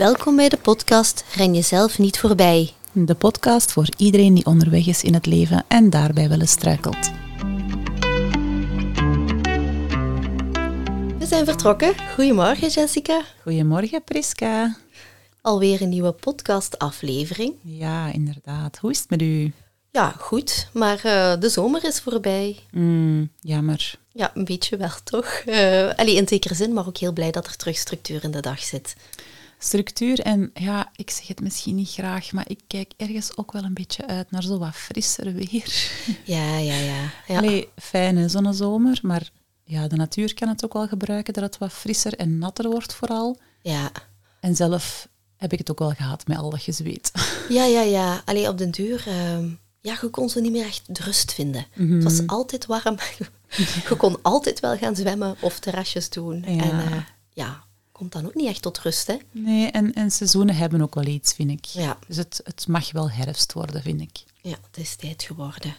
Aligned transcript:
Welkom 0.00 0.36
bij 0.36 0.48
de 0.48 0.56
podcast 0.56 1.24
Ren 1.34 1.54
jezelf 1.54 1.98
niet 1.98 2.18
voorbij. 2.18 2.72
De 2.92 3.14
podcast 3.14 3.72
voor 3.72 3.88
iedereen 3.96 4.34
die 4.34 4.46
onderweg 4.46 4.86
is 4.86 5.02
in 5.02 5.14
het 5.14 5.26
leven 5.26 5.64
en 5.68 5.90
daarbij 5.90 6.28
wel 6.28 6.40
eens 6.40 6.50
struikelt. 6.50 7.10
We 11.18 11.26
zijn 11.26 11.44
vertrokken. 11.44 11.94
Goedemorgen 12.14 12.68
Jessica. 12.68 13.22
Goedemorgen 13.42 14.04
Priska. 14.04 14.76
Alweer 15.40 15.82
een 15.82 15.88
nieuwe 15.88 16.12
podcastaflevering. 16.12 17.54
Ja, 17.62 18.12
inderdaad. 18.12 18.78
Hoe 18.78 18.90
is 18.90 18.98
het 18.98 19.10
met 19.10 19.22
u? 19.22 19.52
Ja, 19.90 20.14
goed. 20.18 20.68
Maar 20.72 21.04
eh, 21.04 21.40
de 21.40 21.48
zomer 21.48 21.84
is 21.84 22.00
voorbij. 22.00 22.58
Mm, 22.70 23.30
jammer. 23.40 23.94
Ja, 24.12 24.30
een 24.34 24.44
beetje 24.44 24.76
wel 24.76 24.90
toch. 25.04 25.42
Uh, 25.46 25.90
allee, 25.96 26.14
in 26.14 26.28
zekere 26.28 26.54
zin, 26.54 26.72
maar 26.72 26.86
ook 26.86 26.98
heel 26.98 27.12
blij 27.12 27.30
dat 27.30 27.46
er 27.46 27.56
terug 27.56 27.76
structuur 27.76 28.24
in 28.24 28.30
de 28.30 28.40
dag 28.40 28.62
zit. 28.62 28.94
Structuur 29.62 30.20
en 30.20 30.50
ja, 30.54 30.90
ik 30.96 31.10
zeg 31.10 31.26
het 31.26 31.40
misschien 31.40 31.74
niet 31.74 31.90
graag, 31.90 32.32
maar 32.32 32.44
ik 32.48 32.60
kijk 32.66 32.92
ergens 32.96 33.36
ook 33.36 33.52
wel 33.52 33.64
een 33.64 33.74
beetje 33.74 34.06
uit 34.06 34.30
naar 34.30 34.42
zo 34.42 34.58
wat 34.58 34.74
frisser 34.74 35.32
weer. 35.32 35.90
Ja, 36.24 36.56
ja, 36.56 36.74
ja. 36.74 37.10
ja. 37.26 37.38
Allee, 37.38 37.68
fijne 37.76 38.28
zonnezomer, 38.28 38.98
maar 39.02 39.30
ja, 39.64 39.88
de 39.88 39.96
natuur 39.96 40.34
kan 40.34 40.48
het 40.48 40.64
ook 40.64 40.72
wel 40.72 40.88
gebruiken 40.88 41.32
dat 41.32 41.42
het 41.42 41.58
wat 41.58 41.72
frisser 41.72 42.14
en 42.14 42.38
natter 42.38 42.70
wordt 42.70 42.94
vooral. 42.94 43.38
Ja. 43.62 43.90
En 44.40 44.56
zelf 44.56 45.08
heb 45.36 45.52
ik 45.52 45.58
het 45.58 45.70
ook 45.70 45.78
wel 45.78 45.90
gehad 45.92 46.26
met 46.26 46.38
al 46.38 46.50
dat 46.50 46.62
gezweet. 46.62 47.12
Ja, 47.48 47.64
ja, 47.64 47.80
ja. 47.80 48.22
Alleen 48.24 48.48
op 48.48 48.58
den 48.58 48.70
duur, 48.70 49.04
uh, 49.08 49.38
ja, 49.80 49.98
je 50.00 50.08
kon 50.10 50.28
ze 50.28 50.40
niet 50.40 50.52
meer 50.52 50.66
echt 50.66 50.82
rust 50.92 51.32
vinden. 51.32 51.66
Mhm. 51.74 51.94
Het 51.94 52.04
was 52.04 52.26
altijd 52.26 52.66
warm. 52.66 52.96
je 53.88 53.96
kon 53.96 54.22
altijd 54.22 54.60
wel 54.60 54.76
gaan 54.76 54.96
zwemmen 54.96 55.36
of 55.40 55.58
terrasjes 55.58 56.10
doen. 56.10 56.44
Ja. 56.46 56.62
En 56.62 56.78
uh, 56.78 56.96
ja, 57.32 57.64
komt 58.00 58.12
dan 58.12 58.26
ook 58.26 58.34
niet 58.34 58.48
echt 58.48 58.62
tot 58.62 58.78
rust, 58.78 59.06
hè? 59.06 59.16
Nee, 59.30 59.70
en, 59.70 59.92
en 59.92 60.10
seizoenen 60.10 60.54
hebben 60.54 60.82
ook 60.82 60.94
wel 60.94 61.06
iets, 61.06 61.32
vind 61.32 61.50
ik. 61.50 61.64
Ja. 61.64 61.98
Dus 62.06 62.16
het, 62.16 62.40
het 62.44 62.66
mag 62.68 62.92
wel 62.92 63.10
herfst 63.10 63.52
worden, 63.52 63.82
vind 63.82 64.00
ik. 64.00 64.22
Ja, 64.42 64.56
het 64.70 64.80
is 64.84 64.96
tijd 64.96 65.22
geworden. 65.22 65.74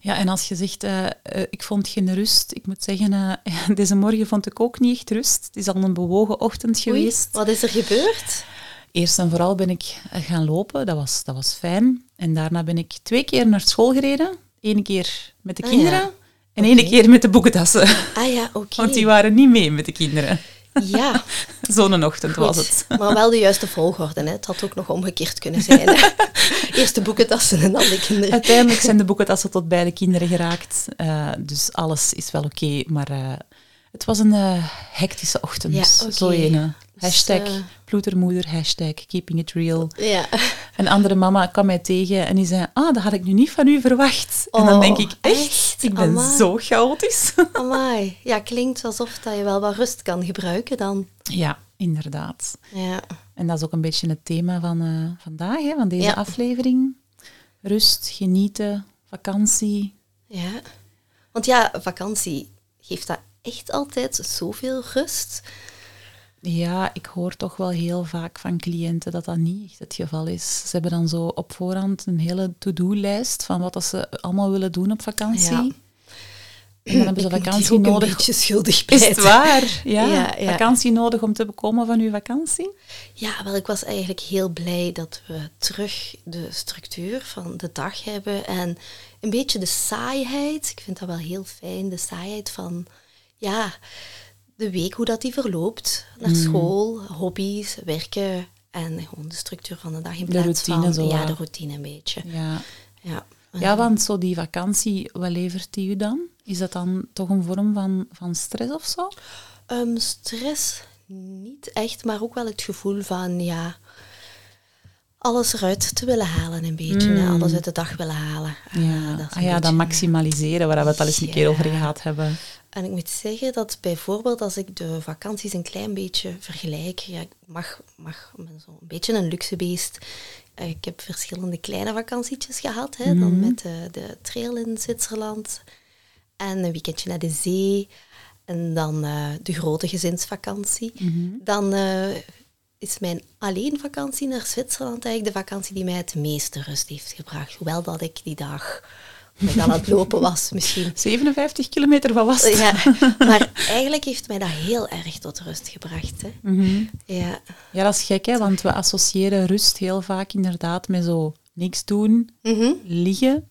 Ja, 0.00 0.16
en 0.16 0.28
als 0.28 0.48
je 0.48 0.54
zegt, 0.54 0.84
uh, 0.84 1.02
uh, 1.02 1.08
ik 1.50 1.62
vond 1.62 1.88
geen 1.88 2.14
rust, 2.14 2.52
ik 2.52 2.66
moet 2.66 2.82
zeggen, 2.84 3.12
uh, 3.12 3.68
deze 3.80 3.94
morgen 3.94 4.26
vond 4.26 4.46
ik 4.46 4.60
ook 4.60 4.80
niet 4.80 4.96
echt 4.96 5.10
rust. 5.10 5.44
Het 5.46 5.56
is 5.56 5.68
al 5.68 5.82
een 5.82 5.94
bewogen 5.94 6.40
ochtend 6.40 6.78
geweest. 6.78 7.24
Oei, 7.36 7.44
wat 7.44 7.48
is 7.48 7.62
er 7.62 7.68
gebeurd? 7.68 8.44
Eerst 8.92 9.18
en 9.18 9.30
vooral 9.30 9.54
ben 9.54 9.70
ik 9.70 10.00
gaan 10.12 10.44
lopen, 10.44 10.86
dat 10.86 10.96
was, 10.96 11.24
dat 11.24 11.34
was 11.34 11.52
fijn. 11.52 12.04
En 12.16 12.34
daarna 12.34 12.62
ben 12.62 12.78
ik 12.78 12.92
twee 13.02 13.24
keer 13.24 13.46
naar 13.48 13.60
school 13.60 13.92
gereden. 13.92 14.36
Eén 14.60 14.82
keer 14.82 15.32
met 15.40 15.56
de 15.56 15.62
Ah, 15.62 15.68
kinderen 15.70 15.98
ja. 15.98 16.10
en 16.52 16.64
Oké. 16.64 16.76
één 16.80 16.88
keer 16.90 17.10
met 17.10 17.22
de 17.22 17.28
boekentassen. 17.28 17.88
Ah 18.14 18.32
ja, 18.32 18.50
oké. 18.52 18.76
Want 18.82 18.94
die 18.94 19.06
waren 19.06 19.34
niet 19.34 19.48
mee 19.50 19.70
met 19.70 19.84
de 19.84 19.92
kinderen. 19.92 20.40
Ja, 20.84 21.22
Zo'n 21.76 22.04
ochtend 22.04 22.34
goed. 22.34 22.44
was 22.44 22.56
het. 22.56 22.84
Maar 22.98 23.14
wel 23.14 23.30
de 23.30 23.38
juiste 23.38 23.66
volgorde, 23.66 24.20
hè? 24.22 24.30
Het 24.30 24.46
had 24.46 24.62
ook 24.64 24.74
nog 24.74 24.88
omgekeerd 24.90 25.38
kunnen 25.38 25.62
zijn. 25.62 25.88
hè. 25.88 26.08
Eerst 26.80 26.94
de 26.94 27.00
boekentassen 27.00 27.60
en 27.60 27.72
dan 27.72 27.80
de 27.82 27.98
kinderen. 28.00 28.32
Uiteindelijk 28.32 28.80
zijn 28.80 28.96
de 28.98 29.04
boekentassen 29.04 29.50
tot 29.50 29.68
bij 29.68 29.84
de 29.84 29.92
kinderen 29.92 30.28
geraakt. 30.28 30.84
eh, 30.96 31.28
dus 31.38 31.72
alles 31.72 32.12
is 32.12 32.30
wel 32.30 32.42
oké. 32.42 32.82
maar 32.86 33.10
eh, 33.10 33.32
het 33.92 34.04
was 34.04 34.18
een 34.18 34.32
eh, 34.32 34.64
hectische 34.92 35.38
ochtend. 35.40 35.74
Ja. 35.74 36.10
Zo 36.10 36.30
ene. 36.30 36.72
Hashtag 36.98 37.42
eh, 37.42 37.52
ploetermoeder, 37.84 38.48
hashtag 38.50 38.94
keeping 39.06 39.38
it 39.38 39.52
real. 39.52 39.88
Ja. 39.96 40.24
Een 40.76 40.88
andere 40.88 41.14
mama 41.14 41.46
kwam 41.46 41.66
mij 41.66 41.78
tegen 41.78 42.26
en 42.26 42.36
die 42.36 42.46
zei, 42.46 42.66
ah, 42.72 42.94
dat 42.94 43.02
had 43.02 43.12
ik 43.12 43.24
nu 43.24 43.32
niet 43.32 43.50
van 43.50 43.66
u 43.66 43.80
verwacht. 43.80 44.46
en 44.50 44.64
dan 44.64 44.74
Oh, 44.74 44.80
denk 44.80 44.98
ik, 44.98 45.10
echt? 45.20 45.36
echt? 45.46 45.82
Ik 45.82 45.94
ben 45.94 46.08
Amai. 46.08 46.36
zo 46.36 46.56
chaotisch. 46.56 47.32
Amai. 47.52 48.16
Ja, 48.24 48.40
klinkt 48.40 48.84
alsof 48.84 49.18
dat 49.18 49.36
je 49.36 49.42
wel 49.42 49.60
wat 49.60 49.74
rust 49.74 50.02
kan 50.02 50.24
gebruiken 50.24 50.76
dan. 50.76 51.08
ja, 51.22 51.58
inderdaad. 51.76 52.58
Ja. 52.72 53.00
En 53.34 53.46
dat 53.46 53.56
is 53.56 53.64
ook 53.64 53.72
een 53.72 53.80
beetje 53.80 54.08
het 54.08 54.24
thema 54.24 54.60
van 54.60 54.80
eh, 54.82 55.22
vandaag, 55.22 55.60
hè, 55.62 55.74
van 55.76 55.88
deze 55.88 56.02
Ja. 56.02 56.12
aflevering. 56.12 56.96
Rust, 57.62 58.08
genieten, 58.08 58.86
vakantie. 59.08 59.94
Ja. 60.26 60.60
Want 61.32 61.46
ja, 61.46 61.72
vakantie, 61.80 62.50
geeft 62.80 63.06
dat 63.06 63.18
echt 63.42 63.72
altijd 63.72 64.14
zoveel 64.22 64.82
rust? 64.94 65.42
Ja, 66.48 66.90
ik 66.94 67.06
hoor 67.06 67.36
toch 67.36 67.56
wel 67.56 67.70
heel 67.70 68.04
vaak 68.04 68.38
van 68.38 68.58
cliënten 68.58 69.12
dat 69.12 69.24
dat 69.24 69.36
niet 69.36 69.70
echt 69.70 69.78
het 69.78 69.94
geval 69.94 70.26
is. 70.26 70.58
Ze 70.60 70.68
hebben 70.70 70.90
dan 70.90 71.08
zo 71.08 71.26
op 71.26 71.52
voorhand 71.52 72.06
een 72.06 72.18
hele 72.18 72.52
to-do-lijst 72.58 73.44
van 73.44 73.60
wat 73.60 73.72
dat 73.72 73.84
ze 73.84 74.10
allemaal 74.20 74.50
willen 74.50 74.72
doen 74.72 74.90
op 74.90 75.02
vakantie. 75.02 75.50
Ja. 75.50 75.70
En 76.82 76.96
dan 76.96 77.04
hebben 77.04 77.22
ze 77.22 77.30
vakantie 77.30 77.78
nodig. 77.78 78.08
een 78.08 78.16
beetje 78.16 78.32
schuldig 78.32 78.74
Is 78.74 78.84
pleiten. 78.84 79.08
het 79.08 79.22
waar? 79.22 79.80
Ja, 79.84 80.04
Ja, 80.06 80.34
ja. 80.38 80.50
vakantie 80.50 80.92
nodig 80.92 81.22
om 81.22 81.32
te 81.32 81.46
bekomen 81.46 81.86
van 81.86 82.00
uw 82.00 82.10
vakantie? 82.10 82.70
Ja, 83.14 83.44
wel, 83.44 83.56
ik 83.56 83.66
was 83.66 83.84
eigenlijk 83.84 84.20
heel 84.20 84.48
blij 84.48 84.90
dat 84.92 85.20
we 85.26 85.48
terug 85.58 86.14
de 86.24 86.46
structuur 86.50 87.20
van 87.24 87.56
de 87.56 87.70
dag 87.72 88.04
hebben 88.04 88.46
en 88.46 88.76
een 89.20 89.30
beetje 89.30 89.58
de 89.58 89.66
saaiheid. 89.66 90.70
Ik 90.70 90.80
vind 90.80 90.98
dat 90.98 91.08
wel 91.08 91.18
heel 91.18 91.44
fijn, 91.44 91.88
de 91.88 91.96
saaiheid 91.96 92.50
van, 92.50 92.86
ja, 93.36 93.74
de 94.56 94.70
week, 94.70 94.92
hoe 94.94 95.04
dat 95.04 95.20
die 95.20 95.32
verloopt. 95.32 96.06
Naar 96.18 96.28
Mm. 96.28 96.34
school, 96.34 97.00
hobby's, 97.06 97.76
werken 97.84 98.46
en 98.70 99.06
gewoon 99.08 99.28
de 99.28 99.34
structuur 99.34 99.76
van 99.76 99.92
de 99.94 100.02
dag 100.02 100.18
in 100.18 100.24
De 100.26 100.30
plaats 100.32 100.44
routine 100.66 100.82
van... 100.84 100.94
zo, 100.94 101.08
Ja, 101.08 101.24
de 101.24 101.34
routine 101.34 101.74
een 101.74 101.82
beetje. 101.82 102.22
Ja. 102.24 102.60
Ja. 103.02 103.26
ja, 103.52 103.76
want 103.76 104.02
zo 104.02 104.18
die 104.18 104.34
vakantie, 104.34 105.10
wat 105.12 105.30
levert 105.30 105.68
die 105.70 105.88
u 105.90 105.96
dan? 105.96 106.20
Is 106.44 106.58
dat 106.58 106.72
dan 106.72 107.06
toch 107.12 107.28
een 107.28 107.42
vorm 107.42 107.74
van, 107.74 108.06
van 108.12 108.34
stress 108.34 108.72
of 108.72 108.84
zo? 108.84 109.08
Ehm, 109.66 109.96
stress 109.96 110.82
niet 111.06 111.72
echt, 111.72 112.04
maar 112.04 112.22
ook 112.22 112.34
wel 112.34 112.46
het 112.46 112.62
gevoel 112.62 113.02
van 113.02 113.40
ja, 113.40 113.76
alles 115.18 115.52
eruit 115.54 115.94
te 115.94 116.06
willen 116.06 116.26
halen 116.26 116.64
een 116.64 116.76
beetje. 116.76 117.08
hè, 117.08 117.26
Mm. 117.28 117.34
Alles 117.42 117.52
uit 117.54 117.64
de 117.64 117.72
dag 117.72 117.96
willen 117.96 118.14
halen. 118.14 118.56
Ja, 118.72 119.10
Ah, 119.12 119.18
dat 119.18 119.32
ah, 119.34 119.42
ja 119.42 119.60
dat 119.60 119.72
maximaliseren, 119.72 120.66
waar 120.66 120.84
we 120.84 120.90
het 120.90 121.00
al 121.00 121.06
eens 121.06 121.20
een 121.20 121.30
keer 121.30 121.48
over 121.48 121.64
gehad 121.64 122.02
hebben. 122.02 122.36
En 122.76 122.84
ik 122.84 122.90
moet 122.90 123.08
zeggen 123.08 123.52
dat 123.52 123.78
bijvoorbeeld 123.80 124.40
als 124.40 124.56
ik 124.56 124.76
de 124.76 125.00
vakanties 125.02 125.52
een 125.52 125.62
klein 125.62 125.94
beetje 125.94 126.36
vergelijk, 126.38 126.98
ja, 126.98 127.20
ik 127.20 127.32
mag, 127.46 127.80
mag 127.94 128.32
ben 128.36 128.60
zo'n 128.66 128.78
beetje 128.80 129.12
een 129.12 129.28
luxebeest. 129.28 129.98
Eh, 130.54 130.68
Ik 130.68 130.84
heb 130.84 131.00
verschillende 131.00 131.56
kleine 131.58 131.92
vakantietjes 131.92 132.60
gehad, 132.60 132.96
hè, 132.96 133.04
dan 133.04 133.38
Mhm. 133.38 133.40
met 133.40 133.58
de, 133.58 133.88
de 133.92 134.18
trail 134.22 134.56
in 134.56 134.78
Zwitserland 134.78 135.60
en 136.36 136.64
een 136.64 136.72
weekendje 136.72 137.08
naar 137.08 137.18
de 137.18 137.28
zee 137.30 137.88
en 138.44 138.74
dan 138.74 139.04
eh, 139.04 139.28
de 139.42 139.52
grote 139.52 139.88
gezinsvakantie. 139.88 140.92
Mhm. 140.98 141.28
Dan 141.44 141.72
eh, 141.72 142.16
is 142.78 142.98
mijn 142.98 143.22
alleenvakantie 143.38 144.28
naar 144.28 144.46
Zwitserland 144.46 145.04
eigenlijk 145.04 145.34
de 145.34 145.40
vakantie 145.40 145.74
die 145.74 145.84
mij 145.84 145.94
het 145.94 146.14
meeste 146.14 146.62
rust 146.62 146.88
heeft 146.88 147.12
gebracht. 147.12 147.54
Hoewel 147.54 147.82
dat 147.82 148.00
ik 148.00 148.20
die 148.24 148.34
dag 148.36 148.82
ik 149.38 149.58
aan 149.58 149.70
het 149.70 149.88
lopen 149.88 150.20
was 150.20 150.50
misschien. 150.50 150.90
57 150.94 151.68
kilometer, 151.68 152.12
wat 152.12 152.26
was 152.26 152.42
het? 152.42 152.58
Ja, 152.58 152.72
maar 153.28 153.50
eigenlijk 153.68 154.04
heeft 154.04 154.28
mij 154.28 154.38
dat 154.38 154.48
heel 154.48 154.88
erg 154.88 155.18
tot 155.18 155.40
rust 155.40 155.68
gebracht. 155.68 156.22
Hè. 156.22 156.32
Mhm. 156.42 156.82
Ja. 157.04 157.38
Ja, 157.72 157.84
dat 157.84 157.94
is 157.94 158.02
gek, 158.02 158.26
hè, 158.26 158.38
want 158.38 158.60
we 158.60 158.72
associëren 158.72 159.46
rust 159.46 159.78
heel 159.78 160.02
vaak 160.02 160.32
inderdaad 160.32 160.88
met 160.88 161.04
zo 161.04 161.34
niks 161.52 161.84
doen, 161.84 162.30
Mhm. 162.42 162.72
liggen. 162.84 163.48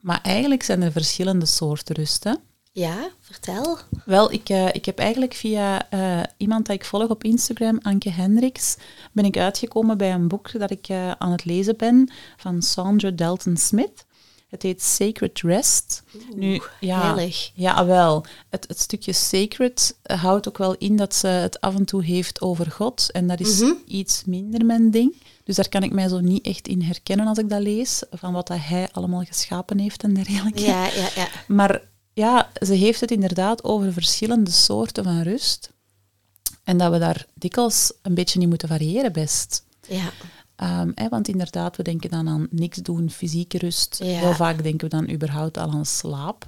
Maar 0.00 0.20
eigenlijk 0.22 0.62
zijn 0.62 0.82
er 0.82 0.92
verschillende 0.92 1.46
soorten 1.46 1.94
rust. 1.94 2.24
Hè? 2.24 2.32
ja, 2.72 3.10
vertel. 3.20 3.78
Wel, 4.04 4.32
ik, 4.32 4.48
eh, 4.48 4.68
ik 4.72 4.84
heb 4.84 4.98
eigenlijk 4.98 5.34
via 5.34 5.90
eh, 5.90 6.20
iemand 6.36 6.66
dat 6.66 6.76
ik 6.76 6.84
volg 6.84 7.08
op 7.08 7.24
Instagram, 7.24 7.78
Anke 7.82 8.10
Hendricks, 8.10 8.76
ben 9.12 9.24
ik 9.24 9.36
uitgekomen 9.36 9.98
bij 9.98 10.12
een 10.12 10.28
boek 10.28 10.58
dat 10.58 10.70
ik 10.70 10.88
eh, 10.88 11.10
aan 11.10 11.30
het 11.32 11.44
lezen 11.44 11.76
ben 11.76 12.10
van 12.36 12.62
Sandra 12.62 13.10
Dalton 13.10 13.56
Smith. 13.56 14.04
Het 14.54 14.62
heet 14.62 14.82
Sacred 14.82 15.40
Rest. 15.40 16.02
nu, 16.34 16.62
ja, 16.80 17.00
heilig. 17.14 17.50
Ja, 17.54 17.86
wel. 17.86 18.24
Het, 18.50 18.64
het 18.68 18.80
stukje 18.80 19.12
sacred 19.12 19.96
eh, 20.02 20.22
houdt 20.22 20.48
ook 20.48 20.58
wel 20.58 20.74
in 20.74 20.96
dat 20.96 21.14
ze 21.14 21.26
het 21.26 21.60
af 21.60 21.74
en 21.74 21.84
toe 21.84 22.04
heeft 22.04 22.40
over 22.40 22.70
God. 22.70 23.10
En 23.12 23.26
dat 23.26 23.40
is 23.40 23.60
Mhm. 23.60 23.72
iets 23.86 24.22
minder 24.26 24.64
mijn 24.64 24.90
ding. 24.90 25.14
Dus 25.44 25.56
daar 25.56 25.68
kan 25.68 25.82
ik 25.82 25.92
mij 25.92 26.08
zo 26.08 26.20
niet 26.20 26.46
echt 26.46 26.68
in 26.68 26.82
herkennen 26.82 27.26
als 27.26 27.38
ik 27.38 27.48
dat 27.48 27.60
lees, 27.60 28.02
van 28.10 28.32
wat 28.32 28.46
dat 28.46 28.58
hij 28.60 28.88
allemaal 28.92 29.22
geschapen 29.24 29.78
heeft 29.78 30.02
en 30.02 30.14
dergelijke. 30.14 30.62
Ja, 30.62 30.84
ja, 30.86 31.08
ja. 31.14 31.28
Maar 31.54 31.82
ja, 32.12 32.50
ze 32.66 32.72
heeft 32.74 33.00
het 33.00 33.10
inderdaad 33.10 33.64
over 33.64 33.92
verschillende 33.92 34.50
soorten 34.50 35.04
van 35.04 35.22
rust. 35.22 35.72
En 36.64 36.78
dat 36.78 36.92
we 36.92 36.98
daar 36.98 37.26
dikwijls 37.34 37.92
een 38.02 38.14
beetje 38.14 38.40
in 38.40 38.48
moeten 38.48 38.68
variëren 38.68 39.12
best. 39.12 39.64
ja. 39.88 40.10
Ehm, 40.64 40.90
hè, 40.94 41.08
want 41.08 41.28
inderdaad, 41.28 41.76
we 41.76 41.82
denken 41.82 42.10
dan 42.10 42.28
aan 42.28 42.46
niks 42.50 42.76
doen, 42.78 43.10
fysieke 43.10 43.58
rust. 43.58 43.96
Ja. 43.98 44.18
Heel 44.18 44.32
vaak 44.34 44.62
denken 44.62 44.88
we 44.90 44.96
dan 44.96 45.10
überhaupt 45.10 45.56
al 45.58 45.70
aan 45.70 45.86
slaap. 45.86 46.44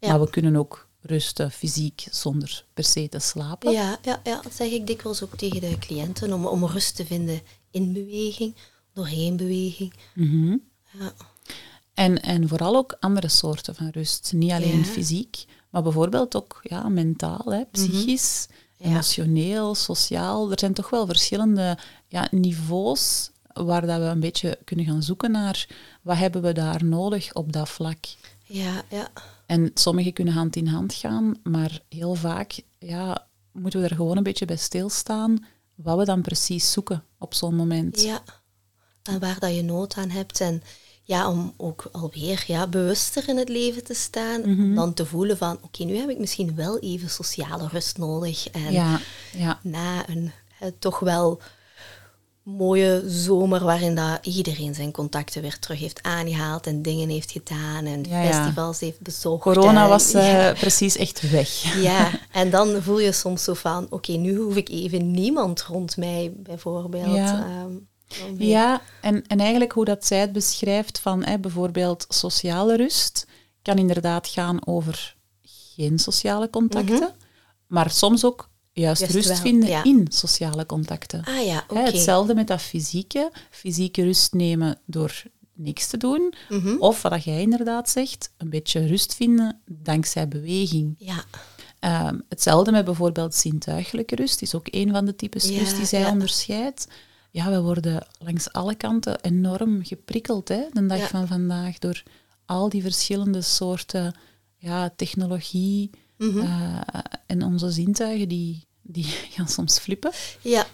Ja. 0.00 0.08
Maar 0.08 0.20
we 0.20 0.30
kunnen 0.30 0.56
ook 0.56 0.88
rusten 1.00 1.50
fysiek 1.50 2.06
zonder 2.10 2.64
per 2.74 2.84
se 2.84 3.08
te 3.08 3.18
slapen. 3.18 3.72
Ja, 3.72 3.98
ja, 4.02 4.20
ja, 4.24 4.40
dat 4.42 4.54
zeg 4.54 4.70
ik 4.70 4.86
dikwijls 4.86 5.22
ook 5.22 5.36
tegen 5.36 5.60
de 5.60 5.78
cliënten, 5.78 6.32
om, 6.32 6.46
om 6.46 6.64
rust 6.66 6.96
te 6.96 7.06
vinden 7.06 7.40
in 7.70 7.92
beweging, 7.92 8.54
doorheen 8.92 9.36
beweging. 9.36 9.94
Mhm. 10.14 10.56
Ja. 10.98 11.12
En, 11.94 12.22
en 12.22 12.48
vooral 12.48 12.76
ook 12.76 12.96
andere 13.00 13.28
soorten 13.28 13.74
van 13.74 13.88
rust. 13.88 14.32
Niet 14.34 14.50
alleen 14.50 14.78
Ja. 14.78 14.84
fysiek, 14.84 15.44
maar 15.70 15.82
bijvoorbeeld 15.82 16.36
ook 16.36 16.60
ja, 16.62 16.88
mentaal, 16.88 17.44
hè, 17.44 17.64
psychisch. 17.70 18.46
emotioneel, 18.78 19.74
sociaal. 19.74 20.50
Er 20.50 20.58
zijn 20.58 20.74
toch 20.74 20.90
wel 20.90 21.06
verschillende 21.06 21.78
ja, 22.08 22.28
niveaus 22.30 23.30
waar 23.54 23.86
dat 23.86 23.98
we 23.98 24.04
een 24.04 24.20
beetje 24.20 24.58
kunnen 24.64 24.84
gaan 24.84 25.02
zoeken 25.02 25.30
naar 25.30 25.66
wat 26.02 26.16
hebben 26.16 26.42
we 26.42 26.52
daar 26.52 26.84
nodig 26.84 27.34
op 27.34 27.52
dat 27.52 27.68
vlak. 27.68 28.04
Ja, 28.44 28.82
ja. 28.90 29.08
En 29.46 29.70
sommige 29.74 30.10
kunnen 30.12 30.34
hand 30.34 30.56
in 30.56 30.66
hand 30.66 30.94
gaan, 30.94 31.34
maar 31.42 31.80
heel 31.88 32.14
vaak 32.14 32.60
ja, 32.78 33.26
moeten 33.52 33.80
we 33.80 33.88
er 33.88 33.96
gewoon 33.96 34.16
een 34.16 34.22
beetje 34.22 34.44
bij 34.46 34.56
stilstaan 34.56 35.44
wat 35.74 35.98
we 35.98 36.04
dan 36.04 36.22
precies 36.22 36.72
zoeken 36.72 37.04
op 37.18 37.34
zo'n 37.34 37.54
moment. 37.54 38.02
Ja, 38.02 38.22
en 39.02 39.18
waar 39.20 39.38
dat 39.38 39.54
je 39.54 39.62
nood 39.62 39.94
aan 39.96 40.10
hebt. 40.10 40.40
En 40.40 40.62
ja, 41.02 41.30
om 41.30 41.54
ook 41.56 41.88
alweer 41.92 42.44
ja, 42.46 42.66
bewuster 42.66 43.28
in 43.28 43.36
het 43.36 43.48
leven 43.48 43.84
te 43.84 43.94
staan. 43.94 44.42
Om 44.42 44.50
Mhm. 44.56 44.74
dan 44.74 44.94
te 44.94 45.06
voelen 45.06 45.36
van, 45.36 45.58
oké, 45.62 45.84
nu 45.84 45.96
heb 45.96 46.08
ik 46.08 46.18
misschien 46.18 46.54
wel 46.54 46.78
even 46.78 47.10
sociale 47.10 47.68
rust 47.68 47.98
nodig. 47.98 48.48
En 48.48 48.72
Ja, 48.72 49.00
ja, 49.32 49.58
na 49.62 50.08
een 50.08 50.32
toch 50.78 50.98
wel 50.98 51.40
mooie 52.44 53.02
zomer 53.06 53.64
waarin 53.64 53.94
dat 53.94 54.18
iedereen 54.26 54.74
zijn 54.74 54.92
contacten 54.92 55.42
weer 55.42 55.58
terug 55.58 55.78
heeft 55.78 56.02
aangehaald 56.02 56.66
en 56.66 56.82
dingen 56.82 57.08
heeft 57.08 57.30
gedaan 57.30 57.84
en 57.84 58.04
Ja, 58.08 58.20
ja. 58.22 58.30
festivals 58.32 58.80
heeft 58.80 59.00
bezocht. 59.00 59.42
corona 59.42 59.82
en- 59.82 59.88
was 59.88 60.12
eh, 60.14 60.32
ja. 60.32 60.52
precies 60.52 60.96
echt 60.96 61.30
weg. 61.30 61.82
Ja, 61.82 62.10
en 62.32 62.50
dan 62.50 62.82
voel 62.82 62.98
je 63.00 63.12
soms 63.12 63.44
zo 63.44 63.54
van, 63.54 63.86
oké, 63.90 64.12
nu 64.12 64.36
hoef 64.36 64.56
ik 64.56 64.68
even 64.68 65.10
niemand 65.10 65.62
rond 65.62 65.96
mij, 65.96 66.32
bijvoorbeeld. 66.36 67.14
Ja. 67.14 67.46
ehm, 67.46 68.42
Ja, 68.42 68.80
en, 69.00 69.26
en 69.26 69.40
eigenlijk 69.40 69.72
hoe 69.72 69.84
dat 69.84 70.06
zij 70.06 70.18
het 70.18 70.32
beschrijft 70.32 70.98
van 71.00 71.24
hè, 71.24 71.38
bijvoorbeeld 71.38 72.06
sociale 72.08 72.76
rust, 72.76 73.26
kan 73.62 73.78
inderdaad 73.78 74.28
gaan 74.28 74.66
over 74.66 75.16
geen 75.74 75.98
sociale 75.98 76.50
contacten, 76.50 77.14
maar 77.66 77.90
soms 77.90 78.24
ook 78.24 78.48
juist, 78.74 79.00
Juist 79.00 79.14
rust 79.14 79.28
wel, 79.28 79.36
vinden 79.36 79.68
ja. 79.68 79.84
in 79.84 80.06
sociale 80.10 80.66
contacten. 80.66 81.24
Ah 81.24 81.44
ja, 81.46 81.64
hetzelfde 81.74 82.34
met 82.34 82.46
dat 82.46 82.62
fysieke, 82.62 83.30
fysieke 83.50 84.02
rust 84.02 84.32
nemen 84.32 84.78
door 84.86 85.22
niks 85.56 85.86
te 85.86 85.96
doen, 85.96 86.34
Mhm. 86.48 86.76
of 86.78 87.02
wat 87.02 87.24
jij 87.24 87.40
inderdaad 87.40 87.90
zegt, 87.90 88.30
een 88.36 88.50
beetje 88.50 88.86
rust 88.86 89.14
vinden 89.14 89.60
dankzij 89.66 90.28
beweging. 90.28 90.94
Ja, 90.98 91.24
Ehm, 91.78 92.18
hetzelfde 92.28 92.72
met 92.72 92.84
bijvoorbeeld 92.84 93.34
zintuigelijke 93.34 94.14
rust, 94.14 94.42
is 94.42 94.54
ook 94.54 94.66
een 94.70 94.90
van 94.90 95.04
de 95.04 95.16
types 95.16 95.48
Ja, 95.48 95.58
rust 95.58 95.76
die 95.76 95.86
zij 95.86 96.00
ja. 96.00 96.10
onderscheidt. 96.10 96.88
Ja, 97.30 97.50
we 97.50 97.60
worden 97.62 98.06
langs 98.18 98.52
alle 98.52 98.74
kanten 98.74 99.20
enorm 99.20 99.84
geprikkeld 99.84 100.48
hè, 100.48 100.60
de 100.72 100.86
dag 100.86 100.98
Ja. 100.98 101.06
van 101.08 101.26
vandaag 101.26 101.78
door 101.78 102.02
al 102.46 102.68
die 102.68 102.82
verschillende 102.82 103.42
soorten 103.42 104.14
ja, 104.56 104.90
technologie 104.96 105.90
Eh, 106.32 106.80
en 107.26 107.42
onze 107.42 107.70
zintuigen 107.70 108.28
die, 108.28 108.66
die 108.82 109.04
gaan 109.34 109.48
soms 109.48 109.78
flippen. 109.78 110.12
ja. 110.40 110.66